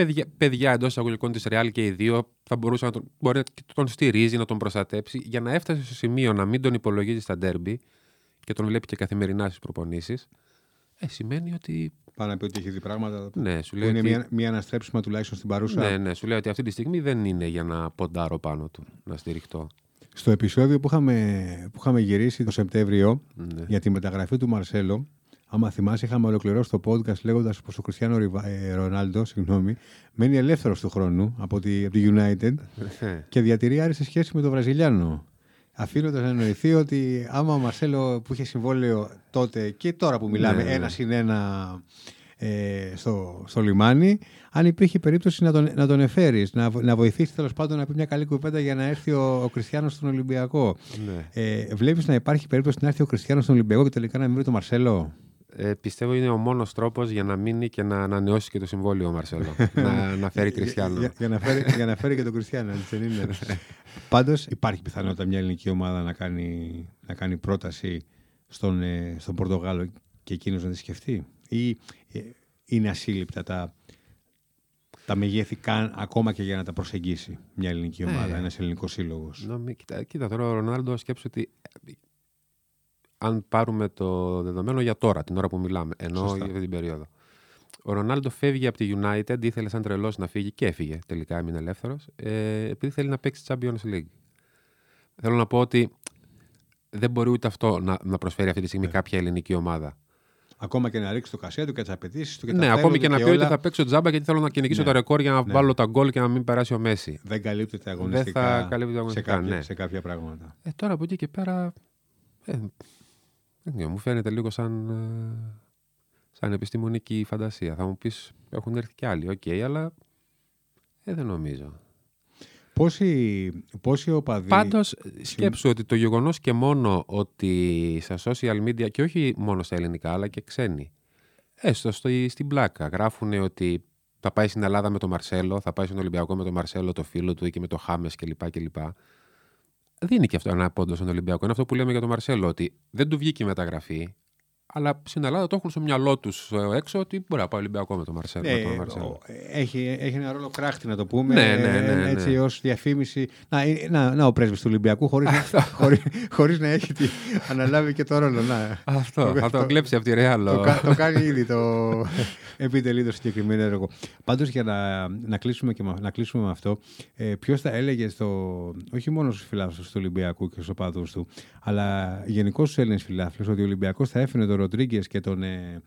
παιδιά, 0.04 0.24
παιδιά 0.36 0.72
εντός 0.72 0.88
εισαγωγικών 0.88 1.32
της 1.32 1.44
Ρεάλ 1.44 1.70
και 1.70 1.86
οι 1.86 1.90
δύο. 1.90 2.28
Θα 2.42 2.56
μπορούσε 2.56 2.84
να 2.84 2.90
τον, 2.90 3.10
μπορεί 3.18 3.38
να 3.38 3.74
τον 3.74 3.88
στηρίζει, 3.88 4.36
να 4.36 4.44
τον 4.44 4.58
προστατέψει 4.58 5.20
για 5.24 5.40
να 5.40 5.52
έφτασε 5.52 5.84
στο 5.84 5.94
σημείο 5.94 6.32
να 6.32 6.44
μην 6.44 6.60
τον 6.60 6.74
υπολογίζει 6.74 7.20
στα 7.20 7.38
ντέρμπι 7.38 7.80
και 8.44 8.52
τον 8.52 8.66
βλέπει 8.66 8.86
και 8.86 8.96
καθημερινά 8.96 9.46
στις 9.46 9.58
προπονήσεις. 9.58 10.28
Ε, 10.98 11.08
σημαίνει 11.08 11.52
ότι. 11.54 11.92
Πάνω 12.16 12.30
να 12.30 12.36
πει 12.36 12.44
ότι 12.44 12.58
έχει 12.60 12.70
δει 12.70 12.80
πράγματα 12.80 13.30
Ναι, 13.34 13.62
σου 13.62 13.70
που 13.70 13.76
λέει 13.76 13.88
είναι 13.88 13.98
ότι- 13.98 14.08
μια, 14.08 14.26
μια 14.30 14.48
αναστρέψιμα 14.48 15.00
τουλάχιστον 15.00 15.36
στην 15.36 15.48
παρούσα. 15.48 15.80
ναι, 15.90 15.96
ναι, 15.96 16.14
σου 16.14 16.26
λέω 16.26 16.38
ότι 16.38 16.48
αυτή 16.48 16.62
τη 16.62 16.70
στιγμή 16.70 17.00
δεν 17.00 17.24
είναι 17.24 17.46
για 17.46 17.64
να 17.64 17.90
ποντάρω 17.90 18.38
πάνω 18.38 18.68
του, 18.68 18.84
να 19.04 19.16
στηριχτώ. 19.16 19.66
Στο 20.14 20.30
επεισόδιο 20.30 20.80
που 20.80 20.88
είχαμε, 20.88 21.68
που 21.72 21.78
είχαμε 21.80 22.00
γυρίσει 22.00 22.44
το 22.44 22.50
Σεπτέμβριο 22.50 23.22
Ναι. 23.34 23.64
για 23.68 23.80
τη 23.80 23.90
μεταγραφή 23.90 24.36
του 24.36 24.48
Μαρσέλο, 24.48 25.08
άμα 25.50 25.70
θυμάσαι, 25.70 26.06
είχαμε 26.06 26.26
ολοκληρώσει 26.26 26.70
το 26.70 26.80
podcast 26.84 27.20
λέγοντας 27.22 27.60
πως 27.60 27.78
ο 27.78 27.82
Κριστιανό 27.82 28.16
Ριβα- 28.16 28.46
ε, 28.46 28.74
Ρονάλντο 28.74 29.24
συγγνώμη, 29.24 29.76
μένει 30.14 30.36
ελεύθερος 30.36 30.80
του 30.80 30.88
χρόνου 30.90 31.34
από 31.38 31.60
τη, 31.60 31.84
από 31.84 31.92
τη 31.94 32.12
United 32.14 32.54
και 33.28 33.40
διατηρεί 33.40 33.80
άριστη 33.80 34.04
σχέση 34.04 34.30
με 34.34 34.40
τον 34.42 34.50
Βραζιλιάνο. 34.50 35.24
Αφήνοντας 35.72 36.22
να 36.22 36.28
εννοηθεί 36.28 36.74
ότι 36.74 37.26
άμα 37.30 37.54
ο 37.54 37.58
Μαρσέλο 37.58 38.20
που 38.20 38.32
είχε 38.32 38.44
συμβόλαιο 38.44 39.10
τότε 39.30 39.70
και 39.70 39.92
τώρα 39.92 40.18
που 40.18 40.28
μιλάμε, 40.28 40.56
Ναι, 40.62 40.68
ναι. 40.68 40.74
ένα 40.74 40.88
συν 40.88 41.10
ένα 41.10 41.82
ε, 42.36 42.92
στο, 42.94 43.44
στο 43.46 43.60
λιμάνι, 43.60 44.18
αν 44.50 44.66
υπήρχε 44.66 44.98
περίπτωση 44.98 45.44
να 45.44 45.52
τον, 45.52 45.68
να 45.74 45.86
τον 45.86 46.00
εφέρεις, 46.00 46.52
να, 46.54 46.70
βο- 46.70 46.80
να 46.82 46.96
βοηθήσει 46.96 47.34
τέλος 47.34 47.52
πάντων 47.52 47.78
να 47.78 47.86
πει 47.86 47.92
μια 47.94 48.04
καλή 48.04 48.24
κουβέντα 48.24 48.60
για 48.60 48.74
να 48.74 48.82
έρθει 48.84 49.10
ο, 49.10 49.42
ο 49.42 49.48
Κριστιανός 49.48 49.92
στον 49.92 50.08
Ολυμπιακό. 50.08 50.76
ναι. 51.06 51.42
Ε, 51.42 51.74
Βλέπεις 51.74 52.06
να 52.06 52.14
υπάρχει 52.14 52.46
περίπτωση 52.46 52.78
να 52.80 52.88
έρθει 52.88 53.02
ο 53.02 53.06
Κριστιανός 53.06 53.44
στον 53.44 53.54
Ολυμπιακό 53.56 53.82
και 53.82 53.88
τελικά 53.88 54.18
να 54.18 54.24
μην 54.24 54.34
βρει 54.34 54.44
τον 54.44 54.52
Μαρσέλο; 54.52 55.12
Ε, 55.56 55.74
πιστεύω 55.74 56.14
είναι 56.14 56.28
ο 56.28 56.36
μόνος 56.36 56.72
τρόπος 56.72 57.10
για 57.10 57.24
να 57.24 57.36
μείνει 57.36 57.68
και 57.68 57.82
να 57.82 58.02
ανανεώσει 58.02 58.50
και 58.50 58.58
το 58.58 58.66
συμβόλαιο 58.66 59.08
ο 59.08 59.12
Μαρσέλο. 59.12 59.54
να, 59.74 60.16
να 60.16 60.30
φέρει 60.30 60.50
Κριστιανό. 60.50 60.98
Για, 60.98 61.12
για, 61.18 61.28
να 61.28 61.38
φέρει, 61.38 61.64
για 61.74 61.86
να 61.86 61.96
φέρει 61.96 62.16
και 62.16 62.22
τον 62.22 62.32
Κριστιανό, 62.32 62.72
έτσι 62.72 62.96
δεν 62.96 63.10
είναι. 63.10 63.28
Πάντως 64.08 64.46
υπάρχει 64.46 64.82
πιθανότητα 64.82 65.24
μια 65.24 65.38
ελληνική 65.38 65.70
ομάδα 65.70 66.02
να 66.02 66.12
κάνει, 66.12 66.88
να 67.06 67.14
κάνει 67.14 67.36
πρόταση 67.36 68.04
στον, 68.46 68.82
ε, 68.82 69.16
στον 69.18 69.34
Πορτογάλο 69.34 69.92
και 70.22 70.34
εκείνος 70.34 70.64
να 70.64 70.70
τη 70.70 70.76
σκεφτεί; 70.76 71.26
Ή 71.48 71.68
ε, 72.12 72.20
είναι 72.64 72.88
ασύλληπτα 72.88 73.42
τα, 73.42 73.74
τα 75.06 75.14
μεγέθη 75.14 75.56
καν, 75.56 75.92
ακόμα 75.96 76.32
και 76.32 76.42
για 76.42 76.56
να 76.56 76.64
τα 76.64 76.72
προσεγγίσει 76.72 77.38
μια 77.54 77.70
ελληνική 77.70 78.04
ομάδα, 78.04 78.34
Ε. 78.34 78.38
ένας 78.38 78.58
ελληνικός 78.58 78.92
σύλλογος; 78.92 79.44
Νομι- 79.46 79.76
κοίτα, 79.76 80.02
κοίτα, 80.02 80.28
τώρα 80.28 80.48
ο 80.48 80.52
Ρονάλντο 80.52 80.96
σκέψει 80.96 81.26
ότι 81.26 81.50
ε, 81.86 81.92
αν 83.22 83.44
πάρουμε 83.48 83.88
το 83.88 84.42
δεδομένο 84.42 84.80
για 84.80 84.96
τώρα, 84.96 85.24
την 85.24 85.36
ώρα 85.36 85.48
που 85.48 85.58
μιλάμε, 85.58 85.94
ενώ 85.98 86.18
Σωστά. 86.18 86.36
για 86.36 86.44
αυτή 86.46 86.60
την 86.60 86.70
περίοδο. 86.70 87.06
Ο 87.82 87.92
Ρονάλντο 87.92 88.30
φεύγει 88.30 88.66
από 88.66 88.76
τη 88.76 88.92
United, 89.02 89.36
ήθελε 89.44 89.68
σαν 89.68 89.82
τρελός 89.82 90.18
να 90.18 90.26
φύγει 90.26 90.52
και 90.52 90.66
έφυγε. 90.66 90.98
Τελικά 91.06 91.38
έμεινε 91.38 91.58
ελεύθερος, 91.58 92.06
ε, 92.16 92.64
επειδή 92.68 92.92
θέλει 92.92 93.08
να 93.08 93.18
παίξει 93.18 93.42
Champions 93.46 93.84
League. 93.84 94.06
Θέλω 95.22 95.36
να 95.36 95.46
πω 95.46 95.58
ότι 95.58 95.90
δεν 96.90 97.10
μπορεί 97.10 97.30
ούτε 97.30 97.46
αυτό 97.46 97.78
να, 97.78 97.98
να 98.02 98.18
προσφέρει 98.18 98.48
αυτή 98.48 98.60
τη 98.60 98.66
στιγμή 98.66 98.86
Ναι. 98.86 98.92
κάποια 98.92 99.18
ελληνική 99.18 99.54
ομάδα. 99.54 99.96
Ακόμα 100.62 100.90
και 100.90 100.98
να 100.98 101.12
ρίξει 101.12 101.30
το 101.30 101.36
κασέ 101.36 101.64
του 101.66 101.72
και 101.72 101.80
τις 101.82 101.90
απαιτήσεις 101.90 102.38
του 102.38 102.46
και 102.46 102.52
τα 102.52 102.58
Ναι, 102.58 102.66
ακόμη 102.70 102.82
θέλω 102.82 102.96
και 102.98 103.06
του 103.06 103.12
να 103.12 103.16
πει 103.18 103.22
ότι 103.22 103.32
όλα, 103.32 103.48
θα 103.48 103.58
παίξω 103.58 103.84
τζάμπα 103.84 104.10
γιατί 104.10 104.24
θέλω 104.24 104.40
να 104.40 104.50
κυνηγήσω 104.50 104.80
Ναι. 104.80 104.86
το 104.86 104.92
ρεκόρ 104.92 105.20
για 105.20 105.30
να 105.32 105.44
Ναι. 105.44 105.52
βάλω 105.52 105.74
τα 105.74 105.84
γκολ 105.86 106.10
και 106.10 106.20
να 106.20 106.28
μην 106.28 106.44
περάσει 106.44 106.74
ο 106.74 106.78
Μέση. 106.78 107.20
δεν 107.22 107.42
καλύπτεται 107.42 107.90
αγωνιστικά, 107.90 108.66
καλύπτεται 108.70 108.92
σε, 108.92 108.98
αγωνιστικά, 108.98 109.32
κάποια, 109.36 109.54
ναι. 109.56 109.62
σε 109.62 109.74
κάποια 109.74 110.02
πράγματα. 110.02 110.56
Ε, 110.62 110.70
τώρα 110.76 110.92
από 110.92 111.04
εκεί 111.04 111.16
και 111.16 111.28
πέρα. 111.28 111.72
Ε, 112.44 112.58
δεν 113.62 113.74
ξέρω, 113.76 113.90
μου 113.90 113.98
φαίνεται 113.98 114.30
λίγο 114.30 114.50
σαν, 114.50 114.90
ε, 114.90 115.60
σαν 116.32 116.52
επιστημονική 116.52 117.24
φαντασία. 117.26 117.74
Θα 117.74 117.84
μου 117.84 117.98
πεις, 117.98 118.32
έχουν 118.50 118.76
έρθει 118.76 118.94
και 118.94 119.06
άλλοι, 119.06 119.28
οκ, 119.28 119.48
αλλά 119.64 119.92
ε, 121.04 121.14
δεν 121.14 121.26
νομίζω. 121.26 121.72
Πόσοι, 122.72 123.50
πόσοι 123.80 124.10
οπαδοί... 124.10 124.48
Πάντως, 124.48 124.94
σκέψου 125.22 125.68
ότι 125.68 125.84
το 125.84 125.94
γεγονός 125.94 126.40
και 126.40 126.52
μόνο 126.52 127.02
ότι 127.06 127.98
στα 128.02 128.18
social 128.22 128.62
media, 128.64 128.90
και 128.90 129.02
όχι 129.02 129.34
μόνο 129.36 129.62
στα 129.62 129.76
ελληνικά, 129.76 130.12
αλλά 130.12 130.28
και 130.28 130.40
ξένοι, 130.40 130.92
έστω 131.54 131.92
στο, 131.92 132.08
στην 132.28 132.46
πλάκα, 132.46 132.86
γράφουν 132.88 133.32
ότι 133.32 133.84
θα 134.20 134.32
πάει 134.32 134.48
στην 134.48 134.62
Ελλάδα 134.62 134.90
με 134.90 134.98
τον 134.98 135.10
Μαρσέλο, 135.10 135.60
θα 135.60 135.72
πάει 135.72 135.86
στον 135.86 135.98
Ολυμπιακό 135.98 136.36
με 136.36 136.44
τον 136.44 136.52
Μαρσέλο, 136.52 136.92
το 136.92 137.02
φίλο 137.02 137.34
του 137.34 137.46
ή 137.46 137.50
και 137.50 137.60
με 137.60 137.66
το 137.66 137.76
Χάμες 137.76 138.14
κλπ. 138.16 138.50
κλπ. 138.50 138.76
Δεν 140.06 140.16
είναι 140.16 140.26
και 140.26 140.36
αυτό 140.36 140.50
ένα 140.50 140.70
πόντο 140.70 140.94
στον 140.94 141.08
Ολυμπιακό. 141.08 141.38
Είναι 141.42 141.52
αυτό 141.52 141.64
που 141.64 141.74
λέμε 141.74 141.90
για 141.90 142.00
τον 142.00 142.08
Μαρσέλο, 142.08 142.46
ότι 142.46 142.78
δεν 142.90 143.08
του 143.08 143.18
βγήκε 143.18 143.42
η 143.42 143.46
μεταγραφή, 143.46 144.14
αλλά 144.72 145.00
στην 145.04 145.24
Ελλάδα 145.24 145.46
το 145.46 145.56
έχουν 145.56 145.70
στο 145.70 145.80
μυαλό 145.80 146.18
τους 146.18 146.52
έξω 146.74 146.98
ότι 146.98 147.24
μπορεί 147.28 147.42
να 147.42 147.48
πάει 147.48 147.60
Ολυμπιακό 147.60 147.96
με 147.96 148.04
τον 148.04 148.14
Μαρσέλο. 148.14 148.48
Ναι, 148.48 148.56
με 148.56 148.62
τον 148.62 148.76
Μαρσέλο. 148.76 149.20
έχει, 149.50 149.96
έχει 150.00 150.16
ένα 150.16 150.32
ρόλο 150.32 150.50
κράχτη 150.50 150.86
να 150.86 150.96
το 150.96 151.06
πούμε. 151.06 151.34
Ναι, 151.34 151.56
ναι, 151.56 151.80
ναι, 151.80 151.94
ναι. 151.94 152.10
Έτσι 152.10 152.36
ως 152.36 152.60
διαφήμιση. 152.60 153.28
Να, 153.48 153.60
ε, 153.60 153.86
να, 153.90 154.14
να 154.14 154.26
ο 154.26 154.32
πρέσβης 154.32 154.60
του 154.60 154.66
Ολυμπιακού 154.68 155.08
χωρίς 155.08 155.28
χωρίς, 155.78 156.02
χωρίς 156.30 156.58
να 156.58 156.68
έχει 156.68 156.92
τη, 156.92 157.04
αναλάβει 157.48 157.92
και 157.92 158.04
το 158.04 158.18
ρόλο. 158.18 158.42
Να. 158.42 158.78
Αυτό, 158.84 159.34
θα 159.36 159.50
το 159.50 159.66
κλέψει 159.66 159.94
από 159.94 160.04
τη 160.04 160.14
Ρεάλ. 160.14 160.44
Το, 160.44 160.64
το 160.82 160.94
κάνει 160.94 161.24
ήδη 161.24 161.44
το 161.44 161.58
επιτελεί 162.56 163.04
το 163.04 163.12
συγκεκριμένο 163.12 163.62
έργο. 163.62 163.88
Πάντως 164.24 164.48
για 164.48 164.62
να, 164.62 165.08
να, 165.08 165.38
κλείσουμε 165.38 165.72
και, 165.72 165.82
να 166.00 166.10
κλείσουμε 166.10 166.44
με 166.44 166.50
αυτό, 166.50 166.78
ε, 167.14 167.34
ποιος 167.34 167.60
θα 167.60 167.70
έλεγε 167.70 168.08
στο, 168.08 168.26
όχι 168.92 169.10
μόνο 169.10 169.30
στους 169.30 169.46
φιλάθλους 169.46 169.86
του 169.86 169.92
Ολυμπιακού 169.96 170.48
και 170.48 170.54
στους 170.54 170.68
οπαδούς 170.68 171.12
του, 171.12 171.26
αλλά 171.60 172.20
γενικώς 172.26 172.68
στους 172.68 172.82
Έλληνες 172.82 173.02
φιλάθλους, 173.02 173.48
ότι 173.48 173.60
ο 173.60 173.64
Ολυμπιακός 173.64 174.10
θα 174.10 174.20
έφερε 174.20 174.46
τον 174.46 174.59
Ροντρίγκες 174.60 175.06
και 175.06 175.20
τον, 175.20 175.42
ε, 175.42 175.82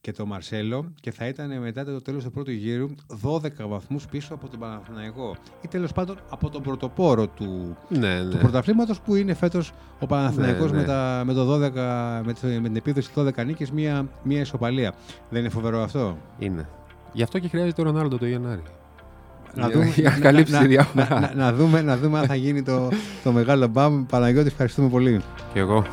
και 0.00 0.12
τον 0.12 0.26
Μαρσέλο 0.28 0.92
και 1.00 1.10
θα 1.10 1.26
ήταν 1.26 1.60
μετά 1.60 1.84
το 1.84 2.02
τέλος 2.02 2.24
του 2.24 2.30
πρώτου 2.30 2.50
γύρου 2.50 2.88
12 3.22 3.66
βαθμούς 3.68 4.06
πίσω 4.06 4.34
από 4.34 4.48
τον 4.48 4.58
Παναθηναϊκό. 4.58 5.36
Ή 5.62 5.68
τέλος 5.68 5.92
πάντων 5.92 6.16
από 6.30 6.50
τον 6.50 6.62
πρωτοπόρο 6.62 7.26
του, 7.26 7.76
ναι, 7.88 7.98
ναι. 8.22 8.30
του 8.30 8.36
πρωταθλήματος 8.36 9.00
που 9.00 9.14
είναι 9.14 9.34
φέτος 9.34 9.72
ο 9.98 10.06
Παναθηναϊκός 10.06 10.70
Ναι, 10.70 10.76
ναι. 10.76 10.80
με, 10.82 10.86
τα, 10.86 11.22
με, 11.26 11.32
το 11.32 11.54
12, 11.54 11.70
με, 12.24 12.32
τη- 12.32 12.46
με 12.46 12.60
την 12.68 12.76
επίδοση 12.76 13.10
12 13.14 13.44
νίκες, 13.46 13.70
μία, 13.70 14.08
μία 14.22 14.40
ισοπαλία. 14.40 14.94
Δεν 15.30 15.40
είναι 15.40 15.48
φοβερό 15.48 15.82
αυτό; 15.82 16.18
Είναι. 16.38 16.68
Γι' 17.12 17.22
αυτό 17.22 17.38
και 17.38 17.48
χρειάζεται 17.48 17.80
ο 17.80 17.84
Ρονάλντο 17.84 18.18
το 18.18 18.26
Γενάρη. 18.26 18.62
Να 19.54 19.66
Για- 19.66 19.74
δούμε, 19.74 19.92
για 19.96 20.10
να 20.10 20.16
να- 20.16 20.22
καλύψει 20.22 20.52
να- 20.52 20.60
τη 20.60 20.66
διαφορά. 20.66 21.08
να- 21.10 21.20
να- 21.20 21.32
να 21.34 21.52
δούμε, 21.52 21.82
να 21.82 21.96
δούμε 21.96 22.18
αν 22.18 22.26
θα 22.26 22.34
γίνει 22.34 22.62
το, 22.62 22.88
το 23.24 23.32
μεγάλο 23.32 23.66
μπαμ. 23.66 24.06
Παναγιώτη, 24.06 24.46
ευχαριστούμε 24.48 24.88
πολύ. 24.88 25.20
Και 25.52 25.58
εγώ. 25.58 25.84